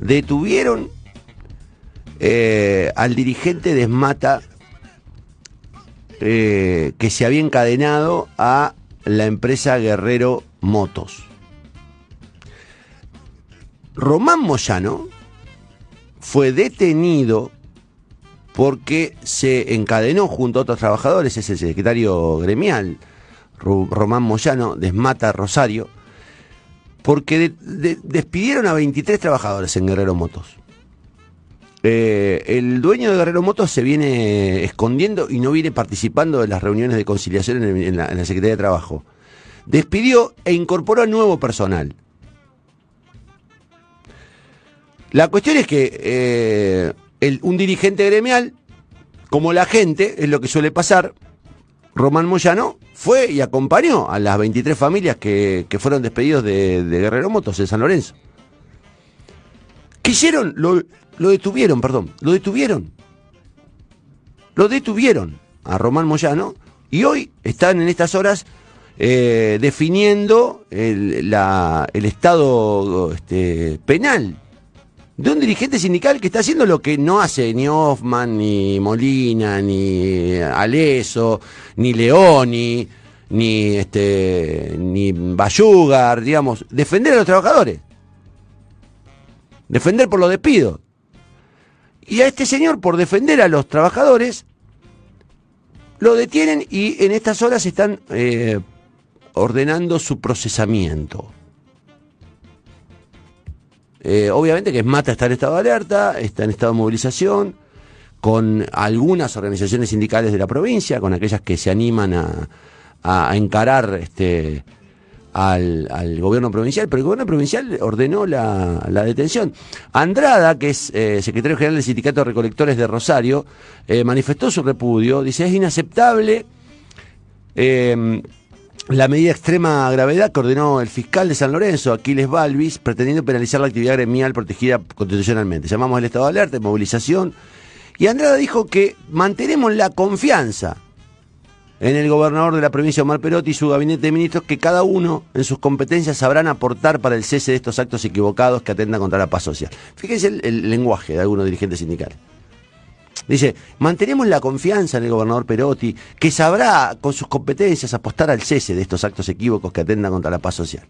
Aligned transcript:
detuvieron 0.00 0.90
eh, 2.18 2.92
al 2.96 3.14
dirigente 3.14 3.74
de 3.74 3.88
eh, 6.20 6.92
que 6.98 7.10
se 7.10 7.24
había 7.24 7.40
encadenado 7.40 8.28
a 8.36 8.74
la 9.04 9.26
empresa 9.26 9.78
Guerrero 9.78 10.42
Motos. 10.60 11.24
Román 13.94 14.40
Moyano 14.40 15.08
fue 16.20 16.52
detenido 16.52 17.50
porque 18.52 19.16
se 19.22 19.74
encadenó 19.74 20.26
junto 20.26 20.58
a 20.58 20.62
otros 20.62 20.78
trabajadores, 20.78 21.36
es 21.36 21.48
el 21.50 21.58
secretario 21.58 22.38
gremial, 22.38 22.98
Román 23.58 24.22
Moyano, 24.22 24.76
Desmata 24.76 25.32
Rosario, 25.32 25.88
porque 27.02 27.52
despidieron 27.58 28.66
a 28.66 28.72
23 28.72 29.18
trabajadores 29.18 29.76
en 29.76 29.86
Guerrero 29.86 30.14
Motos. 30.14 30.60
Eh, 31.82 32.44
el 32.46 32.82
dueño 32.82 33.10
de 33.10 33.16
Guerrero 33.16 33.40
Motos 33.40 33.70
se 33.70 33.82
viene 33.82 34.64
escondiendo 34.64 35.28
y 35.30 35.40
no 35.40 35.50
viene 35.50 35.72
participando 35.72 36.40
de 36.40 36.48
las 36.48 36.62
reuniones 36.62 36.96
de 36.96 37.06
conciliación 37.06 37.62
en, 37.62 37.96
la, 37.96 38.08
Secretaría 38.24 38.50
de 38.50 38.56
Trabajo. 38.56 39.04
Despidió 39.64 40.34
e 40.44 40.52
incorporó 40.52 41.02
a 41.02 41.06
nuevo 41.06 41.40
personal. 41.40 41.94
La 45.12 45.28
cuestión 45.28 45.56
es 45.56 45.66
que 45.66 46.94
eh, 47.20 47.38
un 47.42 47.56
dirigente 47.56 48.04
gremial, 48.06 48.52
como 49.30 49.52
la 49.52 49.64
gente, 49.64 50.22
es 50.22 50.28
lo 50.28 50.40
que 50.40 50.48
suele 50.48 50.70
pasar, 50.70 51.14
Román 52.00 52.26
Moyano 52.26 52.78
fue 52.94 53.30
y 53.30 53.40
acompañó 53.40 54.10
a 54.10 54.18
las 54.18 54.38
23 54.38 54.76
familias 54.76 55.16
que, 55.16 55.66
fueron 55.78 56.02
despedidos 56.02 56.42
de, 56.42 56.82
Guerrero 56.88 57.30
Motos 57.30 57.60
en 57.60 57.66
San 57.66 57.80
Lorenzo. 57.80 58.14
¿Qué 60.02 60.12
hicieron? 60.12 60.54
Lo, 60.56 60.82
detuvieron, 61.30 61.80
perdón, 61.80 62.12
lo 62.20 62.32
detuvieron. 62.32 62.90
Lo 64.54 64.68
detuvieron 64.68 65.38
a 65.64 65.78
Román 65.78 66.06
Moyano 66.06 66.54
y 66.90 67.04
hoy 67.04 67.30
están 67.44 67.80
en 67.80 67.88
estas 67.88 68.14
horas 68.14 68.46
eh, 68.98 69.58
definiendo 69.60 70.64
el, 70.70 71.32
el 71.92 72.04
estado 72.04 73.12
este, 73.12 73.78
penal 73.84 74.36
de 75.20 75.30
un 75.30 75.38
dirigente 75.38 75.78
sindical 75.78 76.18
que 76.18 76.28
está 76.28 76.38
haciendo 76.38 76.64
lo 76.64 76.80
que 76.80 76.96
no 76.96 77.20
hace 77.20 77.52
ni 77.52 77.68
Hoffman, 77.68 78.38
ni 78.38 78.80
Molina, 78.80 79.60
ni 79.60 80.36
Aleso, 80.40 81.42
ni 81.76 81.92
Leoni, 81.92 82.88
ni 83.28 83.76
este 83.76 84.76
ni 84.78 85.12
Bayugar, 85.12 86.22
digamos, 86.22 86.64
defender 86.70 87.12
a 87.12 87.16
los 87.16 87.26
trabajadores. 87.26 87.80
Defender 89.68 90.08
por 90.08 90.20
los 90.20 90.30
despidos. 90.30 90.80
Y 92.00 92.22
a 92.22 92.26
este 92.26 92.46
señor, 92.46 92.80
por 92.80 92.96
defender 92.96 93.42
a 93.42 93.48
los 93.48 93.68
trabajadores, 93.68 94.46
lo 95.98 96.14
detienen 96.14 96.64
y 96.70 97.04
en 97.04 97.12
estas 97.12 97.42
horas 97.42 97.66
están 97.66 98.00
eh, 98.08 98.58
ordenando 99.34 99.98
su 99.98 100.18
procesamiento. 100.18 101.30
Eh, 104.02 104.30
obviamente 104.30 104.72
que 104.72 104.82
Mata 104.82 105.12
está 105.12 105.26
en 105.26 105.32
estado 105.32 105.54
de 105.54 105.60
alerta, 105.60 106.18
está 106.18 106.44
en 106.44 106.50
estado 106.50 106.72
de 106.72 106.78
movilización, 106.78 107.54
con 108.20 108.66
algunas 108.72 109.36
organizaciones 109.36 109.90
sindicales 109.90 110.32
de 110.32 110.38
la 110.38 110.46
provincia, 110.46 111.00
con 111.00 111.12
aquellas 111.12 111.40
que 111.40 111.56
se 111.56 111.70
animan 111.70 112.14
a, 113.02 113.36
encarar 113.36 113.98
este, 114.02 114.62
al, 115.32 116.18
gobierno 116.20 116.50
provincial, 116.50 116.88
pero 116.88 116.98
el 116.98 117.04
gobierno 117.04 117.26
provincial 117.26 117.78
ordenó 117.80 118.26
la, 118.26 119.04
detención. 119.04 119.52
Andrada, 119.92 120.58
que 120.58 120.70
es 120.70 120.90
eh, 120.94 121.20
secretario 121.22 121.56
general 121.56 121.76
del 121.76 121.84
Sindicato 121.84 122.20
de 122.20 122.24
Recolectores 122.24 122.76
de 122.76 122.86
Rosario, 122.86 123.46
eh, 123.88 124.04
manifestó 124.04 124.50
su 124.50 124.62
repudio, 124.62 125.22
dice 125.22 125.46
es 125.46 125.52
inaceptable 125.52 126.46
la 128.88 129.08
medida 129.08 129.30
extrema 129.30 129.90
gravedad 129.90 130.32
que 130.32 130.40
ordenó 130.40 130.80
el 130.80 130.88
fiscal 130.88 131.28
de 131.28 131.34
San 131.34 131.52
Lorenzo, 131.52 131.92
Aquiles 131.92 132.28
Balvis, 132.28 132.78
pretendiendo 132.78 133.24
penalizar 133.24 133.60
la 133.60 133.68
actividad 133.68 133.94
gremial 133.94 134.32
protegida 134.32 134.80
constitucionalmente. 134.94 135.68
Llamamos 135.68 135.98
al 135.98 136.04
estado 136.04 136.24
de 136.26 136.30
alerta, 136.30 136.58
de 136.58 136.60
movilización. 136.60 137.34
Y 137.98 138.06
Andrada 138.06 138.36
dijo 138.36 138.66
que 138.66 138.96
mantenemos 139.10 139.74
la 139.74 139.90
confianza 139.90 140.76
en 141.80 141.96
el 141.96 142.08
gobernador 142.08 142.54
de 142.54 142.60
la 142.60 142.70
provincia, 142.70 143.02
Omar 143.02 143.20
Perotti, 143.20 143.52
y 143.52 143.54
su 143.54 143.68
gabinete 143.68 144.02
de 144.02 144.12
ministros, 144.12 144.44
que 144.44 144.58
cada 144.58 144.82
uno 144.82 145.24
en 145.34 145.44
sus 145.44 145.58
competencias 145.58 146.18
sabrán 146.18 146.46
aportar 146.46 147.00
para 147.00 147.16
el 147.16 147.24
cese 147.24 147.52
de 147.52 147.56
estos 147.56 147.78
actos 147.78 148.04
equivocados 148.04 148.62
que 148.62 148.72
atentan 148.72 149.00
contra 149.00 149.18
la 149.18 149.28
paz 149.28 149.42
social. 149.42 149.70
Fíjense 149.96 150.26
el 150.42 150.68
lenguaje 150.68 151.14
de 151.14 151.20
algunos 151.20 151.44
dirigentes 151.44 151.78
sindicales. 151.78 152.16
Dice, 153.30 153.54
mantenemos 153.78 154.26
la 154.26 154.40
confianza 154.40 154.98
en 154.98 155.04
el 155.04 155.10
gobernador 155.10 155.46
Perotti, 155.46 155.94
que 156.18 156.32
sabrá 156.32 156.96
con 157.00 157.12
sus 157.12 157.28
competencias 157.28 157.94
apostar 157.94 158.28
al 158.28 158.42
cese 158.42 158.74
de 158.74 158.82
estos 158.82 159.04
actos 159.04 159.28
equívocos 159.28 159.72
que 159.72 159.82
atendan 159.82 160.10
contra 160.10 160.32
la 160.32 160.40
paz 160.40 160.56
social. 160.56 160.84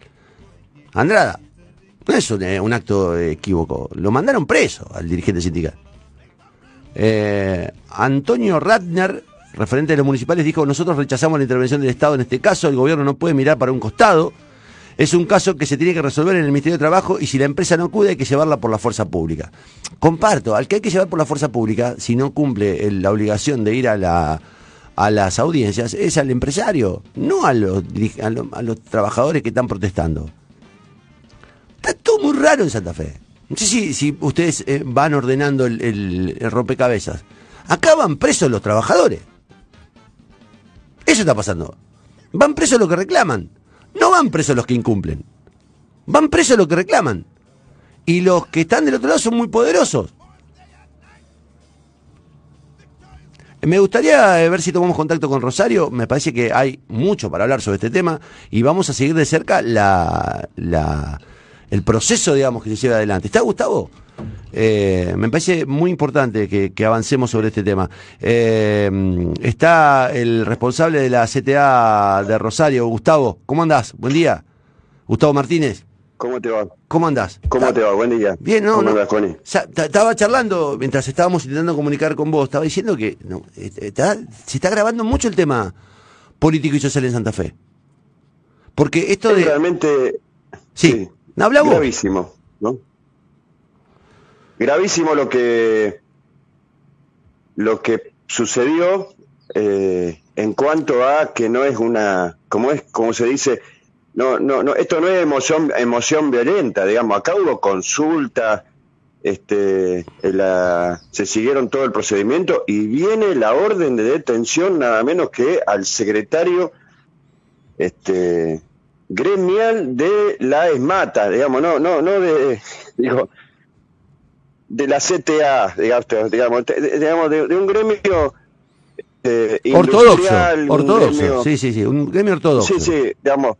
Andrada, 0.94 1.38
no 2.08 2.14
es 2.14 2.30
un, 2.30 2.42
eh, 2.42 2.58
acto 2.72 3.18
equívoco, 3.18 3.90
lo 3.92 4.10
mandaron 4.10 4.46
preso 4.46 4.90
al 4.94 5.06
dirigente 5.06 5.42
sindical. 5.42 5.74
Eh, 6.94 7.70
Antonio 7.90 8.58
Ratner, 8.58 9.22
referente 9.52 9.92
de 9.92 9.98
los 9.98 10.06
municipales, 10.06 10.42
dijo, 10.42 10.64
nosotros 10.64 10.96
rechazamos 10.96 11.38
la 11.38 11.42
intervención 11.42 11.82
del 11.82 11.90
Estado 11.90 12.14
en 12.14 12.22
este 12.22 12.40
caso, 12.40 12.68
el 12.68 12.76
gobierno 12.76 13.04
no 13.04 13.16
puede 13.18 13.34
mirar 13.34 13.58
para 13.58 13.70
un 13.70 13.80
costado, 13.80 14.32
es 15.00 15.14
un 15.14 15.24
caso 15.24 15.56
que 15.56 15.64
se 15.64 15.78
tiene 15.78 15.94
que 15.94 16.02
resolver 16.02 16.36
en 16.36 16.44
el 16.44 16.52
Ministerio 16.52 16.74
de 16.74 16.78
Trabajo 16.78 17.18
y 17.18 17.26
si 17.26 17.38
la 17.38 17.46
empresa 17.46 17.74
no 17.78 17.84
acude 17.84 18.10
hay 18.10 18.16
que 18.16 18.26
llevarla 18.26 18.60
por 18.60 18.70
la 18.70 18.76
fuerza 18.76 19.06
pública. 19.06 19.50
Comparto, 19.98 20.54
al 20.54 20.68
que 20.68 20.74
hay 20.74 20.80
que 20.82 20.90
llevar 20.90 21.08
por 21.08 21.18
la 21.18 21.24
fuerza 21.24 21.50
pública, 21.50 21.94
si 21.96 22.16
no 22.16 22.32
cumple 22.32 22.90
la 22.90 23.10
obligación 23.10 23.64
de 23.64 23.74
ir 23.74 23.88
a 23.88 23.96
la 23.96 24.42
a 24.96 25.10
las 25.10 25.38
audiencias 25.38 25.94
es 25.94 26.18
al 26.18 26.30
empresario, 26.30 27.02
no 27.14 27.46
a 27.46 27.54
los, 27.54 27.82
trabajadores 28.90 29.42
que 29.42 29.48
están 29.48 29.68
protestando. 29.68 30.28
Está 31.76 31.94
todo 31.94 32.18
muy 32.18 32.36
raro 32.36 32.62
en 32.62 32.68
Santa 32.68 32.92
Fe. 32.92 33.18
No 33.48 33.56
sé 33.56 33.94
si, 33.94 34.18
ustedes 34.20 34.64
eh, 34.66 34.82
van 34.84 35.14
ordenando 35.14 35.64
el, 35.64 35.80
el, 35.80 36.50
rompecabezas. 36.50 37.24
Acá 37.68 37.94
van 37.94 38.18
presos 38.18 38.50
los 38.50 38.60
trabajadores. 38.60 39.20
Eso 41.06 41.22
está 41.22 41.34
pasando. 41.34 41.74
Van 42.32 42.54
presos 42.54 42.78
los 42.78 42.86
que 42.86 42.96
reclaman. 42.96 43.48
No 43.98 44.10
van 44.10 44.30
presos 44.30 44.56
los 44.56 44.66
que 44.66 44.74
incumplen. 44.74 45.24
Van 46.06 46.28
presos 46.28 46.56
los 46.56 46.68
que 46.68 46.76
reclaman. 46.76 47.26
Y 48.06 48.20
los 48.20 48.46
que 48.46 48.62
están 48.62 48.84
del 48.84 48.94
otro 48.94 49.08
lado 49.08 49.18
son 49.18 49.36
muy 49.36 49.48
poderosos. 49.48 50.12
Me 53.62 53.78
gustaría 53.78 54.42
eh, 54.42 54.48
ver 54.48 54.62
si 54.62 54.72
tomamos 54.72 54.96
contacto 54.96 55.28
con 55.28 55.42
Rosario. 55.42 55.90
Me 55.90 56.06
parece 56.06 56.32
que 56.32 56.52
hay 56.52 56.80
mucho 56.88 57.30
para 57.30 57.44
hablar 57.44 57.60
sobre 57.60 57.74
este 57.76 57.90
tema 57.90 58.18
y 58.50 58.62
vamos 58.62 58.88
a 58.88 58.94
seguir 58.94 59.14
de 59.14 59.26
cerca 59.26 59.60
la, 59.60 60.48
el 61.70 61.82
proceso, 61.82 62.34
digamos, 62.34 62.62
que 62.62 62.70
se 62.70 62.76
lleva 62.76 62.96
adelante. 62.96 63.28
¿Está 63.28 63.40
Gustavo? 63.40 63.90
Eh, 64.52 65.14
me 65.16 65.30
parece 65.30 65.64
muy 65.64 65.90
importante 65.90 66.48
que, 66.48 66.84
avancemos 66.84 67.30
sobre 67.30 67.48
este 67.48 67.62
tema. 67.62 67.88
Eh, 68.20 68.90
está 69.40 70.12
el 70.12 70.44
responsable 70.44 71.00
de 71.00 71.10
la 71.10 71.26
CTA 71.26 72.24
de 72.24 72.38
Rosario, 72.38 72.86
Gustavo. 72.86 73.38
¿Cómo 73.46 73.62
andás? 73.62 73.92
Buen 73.96 74.14
día. 74.14 74.44
Gustavo 75.06 75.32
Martínez. 75.32 75.84
¿Cómo 76.16 76.38
te 76.38 76.50
va? 76.50 76.66
¿Cómo 76.86 77.06
andás? 77.06 77.40
¿Cómo 77.48 77.72
te 77.72 77.80
va? 77.80 77.94
Buen 77.94 78.10
día. 78.10 78.36
Bien, 78.40 78.62
no, 78.62 78.82
no. 78.82 78.94
estaba 79.00 80.14
charlando 80.14 80.76
mientras 80.78 81.08
estábamos 81.08 81.44
intentando 81.44 81.74
comunicar 81.74 82.14
con 82.14 82.30
vos. 82.30 82.44
Estaba 82.44 82.64
diciendo 82.64 82.94
que 82.94 83.16
eh, 83.56 83.92
se 84.44 84.58
está 84.58 84.68
grabando 84.68 85.02
mucho 85.02 85.28
el 85.28 85.34
tema 85.34 85.74
político 86.38 86.76
y 86.76 86.80
social 86.80 87.06
en 87.06 87.12
Santa 87.12 87.32
Fe. 87.32 87.54
Porque 88.74 89.12
esto 89.12 89.34
de. 89.34 89.44
Realmente. 89.44 90.20
Sí. 90.74 91.08
¿No 91.08 91.19
Gravísimo, 91.70 92.34
¿no? 92.60 92.78
gravísimo 94.60 95.14
lo 95.14 95.28
que 95.28 96.00
lo 97.56 97.80
que 97.80 98.12
sucedió 98.26 99.08
eh, 99.54 100.20
en 100.36 100.52
cuanto 100.52 101.02
a 101.02 101.32
que 101.32 101.48
no 101.48 101.64
es 101.64 101.78
una 101.78 102.36
como 102.48 102.70
es 102.70 102.82
como 102.92 103.14
se 103.14 103.24
dice 103.24 103.62
no 104.12 104.38
no 104.38 104.62
no 104.62 104.74
esto 104.74 105.00
no 105.00 105.08
es 105.08 105.22
emoción 105.22 105.72
emoción 105.76 106.30
violenta 106.30 106.84
digamos 106.84 107.16
acá 107.16 107.34
hubo 107.34 107.58
consulta 107.58 108.66
este 109.22 110.04
se 111.10 111.26
siguieron 111.26 111.70
todo 111.70 111.84
el 111.84 111.92
procedimiento 111.92 112.64
y 112.66 112.86
viene 112.86 113.34
la 113.34 113.54
orden 113.54 113.96
de 113.96 114.04
detención 114.04 114.78
nada 114.78 115.02
menos 115.02 115.30
que 115.30 115.60
al 115.66 115.86
secretario 115.86 116.72
este 117.78 118.60
gremial 119.10 119.96
de 119.96 120.36
la 120.40 120.68
ESMATA 120.70 121.28
digamos 121.28 121.60
no 121.60 121.78
no 121.78 122.00
no 122.00 122.20
de 122.20 122.60
digo 122.96 123.28
de 124.70 124.86
la 124.86 124.98
CTA, 124.98 125.74
digamos, 125.76 126.06
digamos, 126.30 127.30
de, 127.30 127.42
un 127.42 127.66
gremio 127.66 128.32
eh, 129.24 129.60
ortodoxo, 129.74 130.34
ortodoxo, 130.68 131.42
sí, 131.42 131.58
sí, 131.58 131.72
sí, 131.72 131.84
un 131.84 132.10
gremio 132.10 132.34
ortodoxo. 132.34 132.74
Sí, 132.74 132.80
sí, 132.80 133.12
digamos, 133.22 133.56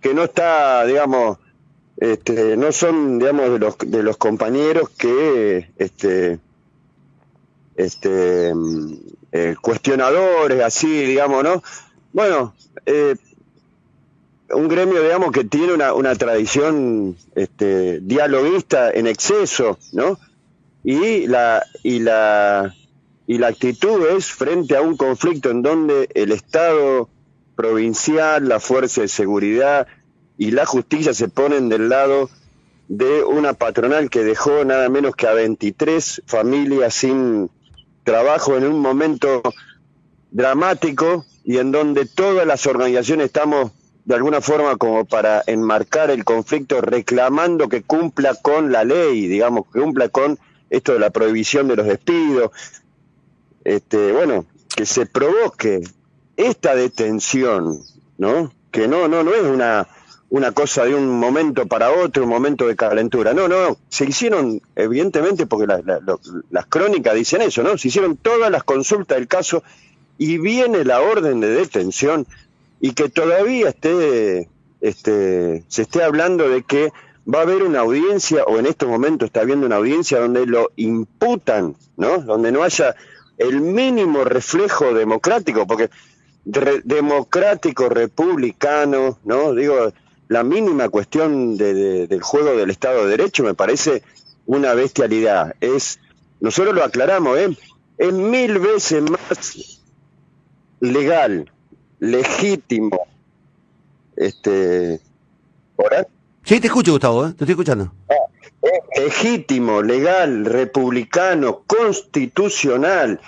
que 0.00 0.14
no 0.14 0.22
está, 0.22 0.86
digamos, 0.86 1.38
este, 1.96 2.56
no 2.56 2.70
son, 2.70 3.18
digamos, 3.18 3.50
de 3.50 3.58
los, 3.58 3.76
de 3.78 4.02
los 4.04 4.16
compañeros 4.16 4.88
que, 4.90 5.70
este, 5.78 6.38
este, 7.74 8.54
mm, 8.54 8.94
eh, 9.32 9.56
cuestionadores, 9.60 10.62
así, 10.62 11.04
digamos, 11.04 11.42
¿no? 11.42 11.62
Bueno, 12.12 12.54
eh, 12.86 13.16
un 14.52 14.68
gremio, 14.68 15.02
digamos, 15.02 15.32
que 15.32 15.44
tiene 15.44 15.72
una, 15.72 15.94
una 15.94 16.14
tradición 16.14 17.16
este, 17.34 18.00
dialoguista 18.00 18.90
en 18.90 19.06
exceso, 19.06 19.78
¿no? 19.92 20.18
Y 20.84 21.26
la, 21.26 21.64
y 21.82 22.00
la, 22.00 22.74
y 23.26 23.38
la 23.38 23.48
actitud 23.48 24.06
es 24.08 24.26
frente 24.26 24.76
a 24.76 24.82
un 24.82 24.96
conflicto 24.96 25.50
en 25.50 25.62
donde 25.62 26.08
el 26.14 26.32
Estado 26.32 27.08
provincial, 27.54 28.48
la 28.48 28.60
fuerza 28.60 29.02
de 29.02 29.08
seguridad 29.08 29.86
y 30.38 30.50
la 30.50 30.66
justicia 30.66 31.14
se 31.14 31.28
ponen 31.28 31.68
del 31.68 31.88
lado 31.88 32.28
de 32.88 33.22
una 33.22 33.54
patronal 33.54 34.10
que 34.10 34.24
dejó 34.24 34.64
nada 34.64 34.88
menos 34.88 35.14
que 35.14 35.26
a 35.26 35.32
23 35.32 36.22
familias 36.26 36.94
sin 36.94 37.50
trabajo 38.04 38.56
en 38.56 38.66
un 38.66 38.80
momento 38.80 39.42
dramático 40.30 41.24
y 41.44 41.58
en 41.58 41.70
donde 41.70 42.06
todas 42.06 42.46
las 42.46 42.66
organizaciones 42.66 43.26
estamos 43.26 43.72
de 44.04 44.14
alguna 44.14 44.40
forma 44.40 44.76
como 44.76 45.04
para 45.04 45.42
enmarcar 45.46 46.10
el 46.10 46.24
conflicto 46.24 46.80
reclamando 46.80 47.68
que 47.68 47.82
cumpla 47.82 48.34
con 48.34 48.72
la 48.72 48.84
ley, 48.84 49.28
digamos, 49.28 49.66
que 49.72 49.80
cumpla 49.80 50.08
con 50.08 50.38
esto 50.70 50.94
de 50.94 50.98
la 50.98 51.10
prohibición 51.10 51.68
de 51.68 51.76
los 51.76 51.86
despidos, 51.86 52.50
este, 53.64 54.12
bueno, 54.12 54.46
que 54.74 54.86
se 54.86 55.06
provoque 55.06 55.82
esta 56.36 56.74
detención, 56.74 57.78
¿no? 58.18 58.52
Que 58.70 58.88
no, 58.88 59.06
no, 59.06 59.22
no 59.22 59.34
es 59.34 59.42
una, 59.42 59.86
una 60.30 60.52
cosa 60.52 60.84
de 60.84 60.94
un 60.94 61.08
momento 61.20 61.66
para 61.66 61.92
otro, 61.92 62.24
un 62.24 62.30
momento 62.30 62.66
de 62.66 62.74
calentura. 62.74 63.34
No, 63.34 63.48
no, 63.48 63.76
se 63.90 64.06
hicieron, 64.06 64.62
evidentemente, 64.74 65.46
porque 65.46 65.66
las 66.50 66.66
crónicas 66.66 67.14
dicen 67.14 67.42
eso, 67.42 67.62
¿no? 67.62 67.76
Se 67.76 67.88
hicieron 67.88 68.16
todas 68.16 68.50
las 68.50 68.64
consultas 68.64 69.18
del 69.18 69.28
caso 69.28 69.62
y 70.16 70.38
viene 70.38 70.84
la 70.84 71.02
orden 71.02 71.40
de 71.40 71.48
detención 71.48 72.26
y 72.82 72.94
que 72.94 73.08
todavía 73.08 73.68
esté, 73.68 74.48
este, 74.80 75.64
se 75.68 75.82
esté 75.82 76.02
hablando 76.02 76.48
de 76.48 76.64
que 76.64 76.92
va 77.32 77.38
a 77.38 77.42
haber 77.42 77.62
una 77.62 77.78
audiencia, 77.78 78.42
o 78.42 78.58
en 78.58 78.66
estos 78.66 78.88
momentos 78.88 79.26
está 79.26 79.42
habiendo 79.42 79.66
una 79.66 79.76
audiencia 79.76 80.18
donde 80.18 80.44
lo 80.46 80.72
imputan, 80.74 81.76
¿no? 81.96 82.18
Donde 82.18 82.50
no 82.50 82.64
haya 82.64 82.96
el 83.38 83.60
mínimo 83.60 84.24
reflejo 84.24 84.92
democrático, 84.92 85.64
porque 85.64 85.90
democrático, 86.44 87.88
republicano, 87.88 89.16
¿no? 89.22 89.54
Digo, 89.54 89.92
la 90.26 90.42
mínima 90.42 90.88
cuestión 90.88 91.56
de, 91.56 92.08
del 92.08 92.20
juego 92.20 92.56
del 92.56 92.70
Estado 92.70 93.04
de 93.04 93.10
Derecho 93.10 93.44
me 93.44 93.54
parece 93.54 94.02
una 94.44 94.74
bestialidad. 94.74 95.54
Es, 95.60 96.00
nosotros 96.40 96.74
lo 96.74 96.82
aclaramos, 96.82 97.38
¿eh? 97.38 97.56
es 97.96 98.12
mil 98.12 98.58
veces 98.58 99.08
más 99.08 99.78
legal, 100.80 101.48
legítimo, 102.02 103.06
este, 104.16 105.00
¿ahora? 105.78 106.04
Sí, 106.42 106.58
te 106.58 106.66
escucho, 106.66 106.90
Gustavo, 106.90 107.26
¿eh? 107.26 107.28
te 107.28 107.44
estoy 107.44 107.50
escuchando. 107.52 107.92
Ah, 108.10 108.14
legítimo, 108.96 109.82
legal, 109.82 110.44
republicano, 110.44 111.62
constitucional, 111.64 113.20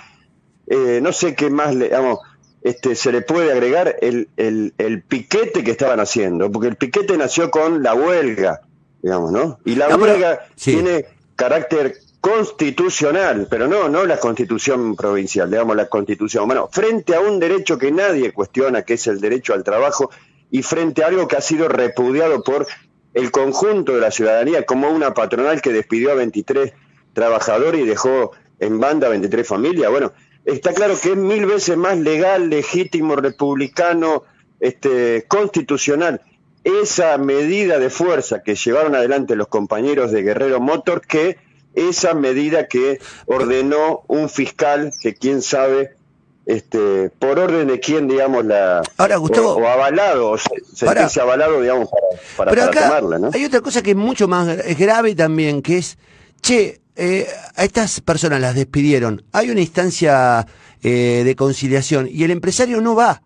eh, 0.67 0.99
no 1.01 1.13
sé 1.13 1.35
qué 1.35 1.49
más 1.49 1.73
le, 1.73 1.87
vamos, 1.87 2.19
este, 2.63 2.95
se 2.95 3.13
le 3.13 3.21
puede 3.21 3.53
agregar 3.53 3.95
el, 4.01 4.27
el, 4.35 5.03
piquete 5.03 5.63
que 5.63 5.71
estaban 5.71 6.01
haciendo, 6.01 6.51
porque 6.51 6.67
el 6.67 6.75
piquete 6.75 7.17
nació 7.17 7.51
con 7.51 7.81
la 7.81 7.93
huelga, 7.93 8.59
digamos, 9.01 9.31
¿no? 9.31 9.59
Y 9.63 9.75
la 9.75 9.95
huelga 9.95 10.47
tiene 10.61 11.05
carácter 11.37 11.95
constitucional, 12.25 13.45
pero 13.47 13.67
no, 13.67 13.87
no 13.87 14.03
la 14.03 14.19
constitución 14.19 14.95
provincial, 14.95 15.47
digamos 15.47 15.75
la 15.75 15.85
constitución. 15.85 16.47
Bueno, 16.47 16.67
frente 16.71 17.13
a 17.13 17.19
un 17.19 17.39
derecho 17.39 17.77
que 17.77 17.91
nadie 17.91 18.33
cuestiona, 18.33 18.81
que 18.81 18.95
es 18.95 19.05
el 19.05 19.21
derecho 19.21 19.53
al 19.53 19.63
trabajo, 19.63 20.09
y 20.49 20.63
frente 20.63 21.03
a 21.03 21.07
algo 21.07 21.27
que 21.27 21.35
ha 21.35 21.41
sido 21.41 21.67
repudiado 21.67 22.41
por 22.41 22.65
el 23.13 23.29
conjunto 23.29 23.93
de 23.93 24.01
la 24.01 24.09
ciudadanía, 24.09 24.65
como 24.65 24.89
una 24.89 25.13
patronal 25.13 25.61
que 25.61 25.71
despidió 25.71 26.13
a 26.13 26.15
23 26.15 26.73
trabajadores 27.13 27.81
y 27.81 27.85
dejó 27.85 28.31
en 28.57 28.79
banda 28.79 29.05
a 29.05 29.11
23 29.11 29.47
familias. 29.47 29.91
Bueno, 29.91 30.11
está 30.45 30.73
claro 30.73 30.95
que 30.99 31.11
es 31.11 31.17
mil 31.17 31.45
veces 31.45 31.77
más 31.77 31.95
legal, 31.99 32.49
legítimo, 32.49 33.17
republicano, 33.17 34.23
este, 34.59 35.25
constitucional 35.27 36.21
esa 36.63 37.19
medida 37.19 37.77
de 37.77 37.91
fuerza 37.91 38.41
que 38.41 38.55
llevaron 38.55 38.95
adelante 38.95 39.35
los 39.35 39.47
compañeros 39.49 40.11
de 40.11 40.23
Guerrero 40.23 40.59
Motor 40.59 41.01
que 41.05 41.37
esa 41.75 42.13
medida 42.13 42.67
que 42.67 42.99
ordenó 43.25 44.03
un 44.07 44.29
fiscal 44.29 44.93
que 45.01 45.13
quién 45.13 45.41
sabe 45.41 45.95
este 46.45 47.09
por 47.17 47.39
orden 47.39 47.67
de 47.67 47.79
quién 47.79 48.07
digamos 48.07 48.45
la 48.45 48.83
ahora 48.97 49.17
Gustavo 49.17 49.55
o, 49.55 49.67
avalado 49.67 50.31
o 50.31 50.37
sentencia 50.37 51.23
avalado 51.23 51.59
digamos 51.59 51.89
para, 52.37 52.51
para, 52.51 52.69
tomarla 52.69 53.17
¿no? 53.17 53.31
hay 53.33 53.45
otra 53.45 53.61
cosa 53.61 53.81
que 53.81 53.91
es 53.91 53.97
mucho 53.97 54.27
más 54.27 54.47
grave 54.77 55.15
también 55.15 55.63
que 55.63 55.79
es 55.79 55.97
che 56.41 56.81
eh, 56.95 57.27
a 57.55 57.63
estas 57.65 57.99
personas 57.99 58.39
las 58.39 58.55
despidieron. 58.55 59.23
Hay 59.33 59.49
una 59.49 59.59
instancia 59.59 60.47
eh, 60.81 61.23
de 61.25 61.35
conciliación 61.35 62.07
y 62.09 62.23
el 62.23 62.31
empresario 62.31 62.79
no 62.79 62.95
va 62.95 63.21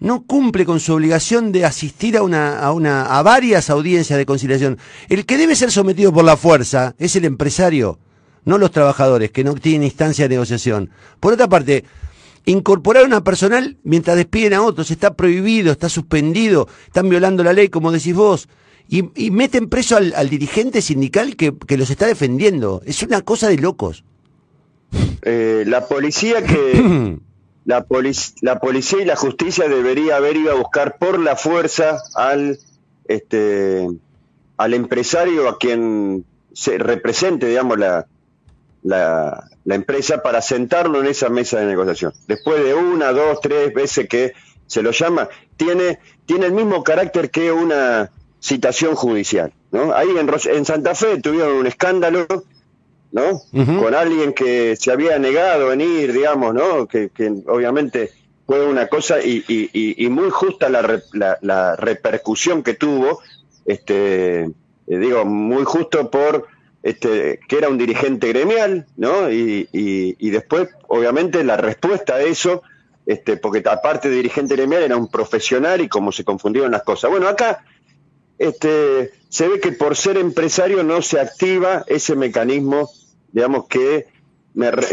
no 0.00 0.24
cumple 0.24 0.64
con 0.64 0.80
su 0.80 0.94
obligación 0.94 1.52
de 1.52 1.64
asistir 1.64 2.16
a 2.16 2.22
una, 2.22 2.60
a 2.60 2.72
una, 2.72 3.18
a 3.18 3.22
varias 3.22 3.70
audiencias 3.70 4.18
de 4.18 4.26
conciliación. 4.26 4.78
El 5.08 5.26
que 5.26 5.36
debe 5.36 5.56
ser 5.56 5.70
sometido 5.70 6.12
por 6.12 6.24
la 6.24 6.36
fuerza 6.36 6.94
es 6.98 7.16
el 7.16 7.24
empresario, 7.24 7.98
no 8.44 8.58
los 8.58 8.70
trabajadores, 8.70 9.30
que 9.30 9.44
no 9.44 9.54
tienen 9.54 9.84
instancia 9.84 10.24
de 10.24 10.34
negociación. 10.34 10.90
Por 11.20 11.32
otra 11.32 11.48
parte, 11.48 11.84
incorporar 12.44 13.04
a 13.04 13.06
una 13.06 13.24
personal 13.24 13.76
mientras 13.82 14.16
despiden 14.16 14.54
a 14.54 14.62
otros 14.62 14.90
está 14.90 15.14
prohibido, 15.14 15.72
está 15.72 15.88
suspendido, 15.88 16.68
están 16.86 17.08
violando 17.08 17.42
la 17.44 17.52
ley, 17.52 17.68
como 17.68 17.92
decís 17.92 18.14
vos. 18.14 18.48
Y, 18.90 19.30
meten 19.30 19.68
preso 19.68 19.98
al, 19.98 20.30
dirigente 20.30 20.80
sindical 20.80 21.36
que, 21.36 21.54
que, 21.66 21.76
los 21.76 21.90
está 21.90 22.06
defendiendo. 22.06 22.80
Es 22.86 23.02
una 23.02 23.20
cosa 23.20 23.48
de 23.48 23.58
locos. 23.58 24.02
Eh, 25.20 25.64
la 25.66 25.86
policía 25.86 26.42
que 26.42 27.18
la, 27.68 27.84
la 28.40 28.60
policía 28.60 29.02
y 29.02 29.04
la 29.04 29.14
justicia 29.14 29.68
debería 29.68 30.16
haber 30.16 30.38
ido 30.38 30.52
a 30.52 30.54
buscar 30.54 30.96
por 30.96 31.18
la 31.18 31.36
fuerza 31.36 32.00
al 32.14 32.58
este 33.04 33.86
al 34.56 34.72
empresario 34.72 35.50
a 35.50 35.58
quien 35.58 36.24
se 36.54 36.78
represente 36.78 37.46
digamos 37.46 37.78
la, 37.78 38.06
la, 38.82 39.50
la 39.66 39.74
empresa 39.74 40.22
para 40.22 40.40
sentarlo 40.40 41.00
en 41.00 41.08
esa 41.08 41.28
mesa 41.28 41.60
de 41.60 41.66
negociación. 41.66 42.14
Después 42.26 42.64
de 42.64 42.72
una 42.72 43.12
dos 43.12 43.38
tres 43.42 43.74
veces 43.74 44.08
que 44.08 44.32
se 44.66 44.82
lo 44.82 44.90
llama 44.92 45.28
tiene 45.58 45.98
tiene 46.24 46.46
el 46.46 46.52
mismo 46.52 46.82
carácter 46.82 47.30
que 47.30 47.52
una 47.52 48.10
citación 48.40 48.94
judicial 48.94 49.52
no 49.72 49.92
ahí 49.92 50.08
en, 50.16 50.30
en 50.56 50.64
Santa 50.64 50.94
Fe 50.94 51.20
tuvieron 51.20 51.52
un 51.52 51.66
escándalo 51.66 52.26
¿no? 53.12 53.40
Con 53.52 53.94
alguien 53.94 54.32
que 54.32 54.76
se 54.76 54.90
había 54.92 55.18
negado 55.18 55.66
a 55.66 55.70
venir, 55.70 56.12
digamos, 56.12 56.54
¿no? 56.54 56.86
Que, 56.86 57.10
obviamente 57.46 58.10
fue 58.46 58.66
una 58.66 58.86
cosa 58.86 59.20
y, 59.22 59.44
y, 59.46 60.08
muy 60.08 60.30
justa 60.30 60.68
la, 60.68 61.02
la, 61.42 61.76
repercusión 61.76 62.62
que 62.62 62.74
tuvo, 62.74 63.20
este, 63.66 64.44
eh, 64.44 64.50
digo, 64.86 65.24
muy 65.24 65.64
justo 65.64 66.10
por 66.10 66.46
este, 66.82 67.40
que 67.46 67.58
era 67.58 67.68
un 67.68 67.76
dirigente 67.76 68.28
gremial, 68.28 68.86
¿no? 68.96 69.30
Y, 69.30 69.68
y, 69.72 70.30
después, 70.30 70.68
obviamente, 70.86 71.44
la 71.44 71.56
respuesta 71.56 72.14
a 72.14 72.22
eso, 72.22 72.62
este, 73.04 73.36
porque 73.36 73.62
aparte 73.68 74.08
de 74.08 74.16
dirigente 74.16 74.56
gremial 74.56 74.82
era 74.82 74.96
un 74.96 75.08
profesional 75.08 75.80
y 75.80 75.88
como 75.88 76.12
se 76.12 76.24
confundieron 76.24 76.70
las 76.70 76.82
cosas. 76.84 77.10
Bueno, 77.10 77.28
acá 77.28 77.64
este, 78.38 79.12
se 79.28 79.48
ve 79.48 79.60
que 79.60 79.72
por 79.72 79.96
ser 79.96 80.16
empresario 80.16 80.82
no 80.82 81.02
se 81.02 81.20
activa 81.20 81.84
ese 81.86 82.16
mecanismo, 82.16 82.90
digamos 83.32 83.66
que 83.66 84.06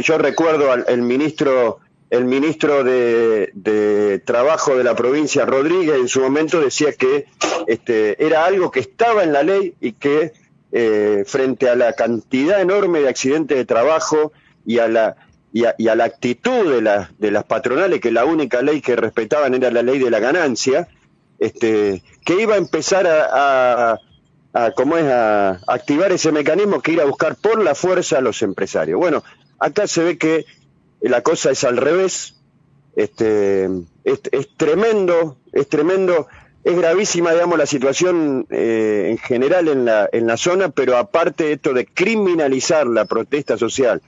yo 0.04 0.18
recuerdo 0.18 0.72
al 0.72 0.86
el 0.88 1.02
ministro 1.02 1.80
el 2.10 2.26
ministro 2.26 2.84
de, 2.84 4.22
Trabajo 4.26 4.76
de 4.76 4.84
la 4.84 4.96
provincia, 4.96 5.46
Rodríguez, 5.46 5.96
en 5.96 6.08
su 6.08 6.22
momento 6.22 6.62
decía 6.62 6.94
que 6.94 7.26
este, 7.68 8.24
era 8.24 8.46
algo 8.46 8.72
que 8.72 8.80
estaba 8.80 9.24
en 9.24 9.34
la 9.34 9.44
ley 9.44 9.76
y 9.82 9.94
que 9.94 10.34
eh, 10.72 11.24
frente 11.26 11.70
a 11.70 11.76
la 11.76 11.94
cantidad 11.94 12.62
enorme 12.62 13.02
de 13.02 13.10
accidentes 13.10 13.58
de 13.58 13.66
trabajo 13.66 14.32
y 14.66 14.80
a 14.80 14.88
la, 14.88 15.16
y 15.54 15.66
a, 15.66 15.96
la 15.96 16.04
actitud 16.04 16.82
de, 16.82 17.08
de 17.18 17.32
las 17.32 17.44
patronales, 17.44 18.02
que 18.02 18.12
la 18.12 18.26
única 18.26 18.62
ley 18.62 18.82
que 18.82 18.96
respetaban 18.96 19.54
era 19.54 19.72
la 19.72 19.84
ley 19.84 20.00
de 20.00 20.10
la 20.10 20.20
ganancia, 20.20 20.88
este, 21.40 22.04
que 22.24 22.42
iba 22.42 22.56
a 22.56 22.58
empezar 22.58 23.08
a, 23.08 24.00
a, 24.54 24.72
es, 24.72 25.06
a 25.12 25.60
activar 25.68 26.12
ese 26.12 26.32
mecanismo 26.32 26.82
que 26.82 26.94
ir 26.94 27.02
a 27.02 27.06
buscar 27.06 27.36
por 27.36 27.62
la 27.64 27.76
fuerza 27.76 28.18
a 28.18 28.22
los 28.22 28.42
empresarios. 28.42 29.00
Bueno, 29.00 29.24
acá 29.60 29.88
se 29.88 30.04
ve 30.04 30.18
que 30.18 30.46
la 31.02 31.22
cosa 31.22 31.52
es 31.52 31.64
al 31.64 31.78
revés, 31.78 32.36
este, 32.96 33.70
es, 34.04 34.22
tremendo, 34.58 35.38
es 35.52 35.68
tremendo 35.68 36.28
es 36.64 36.76
gravísima, 36.76 37.32
digamos, 37.32 37.60
la 37.60 37.68
situación 37.68 38.48
eh, 38.50 39.10
en 39.12 39.18
general 39.20 39.68
en 39.68 39.86
la, 39.86 40.10
en 40.12 40.26
la 40.26 40.36
zona, 40.36 40.70
pero 40.70 40.98
aparte 40.98 41.52
esto 41.52 41.74
de 41.74 41.86
criminalizar 41.86 42.88
la 42.88 43.06
protesta 43.06 43.56
social, 43.56 44.02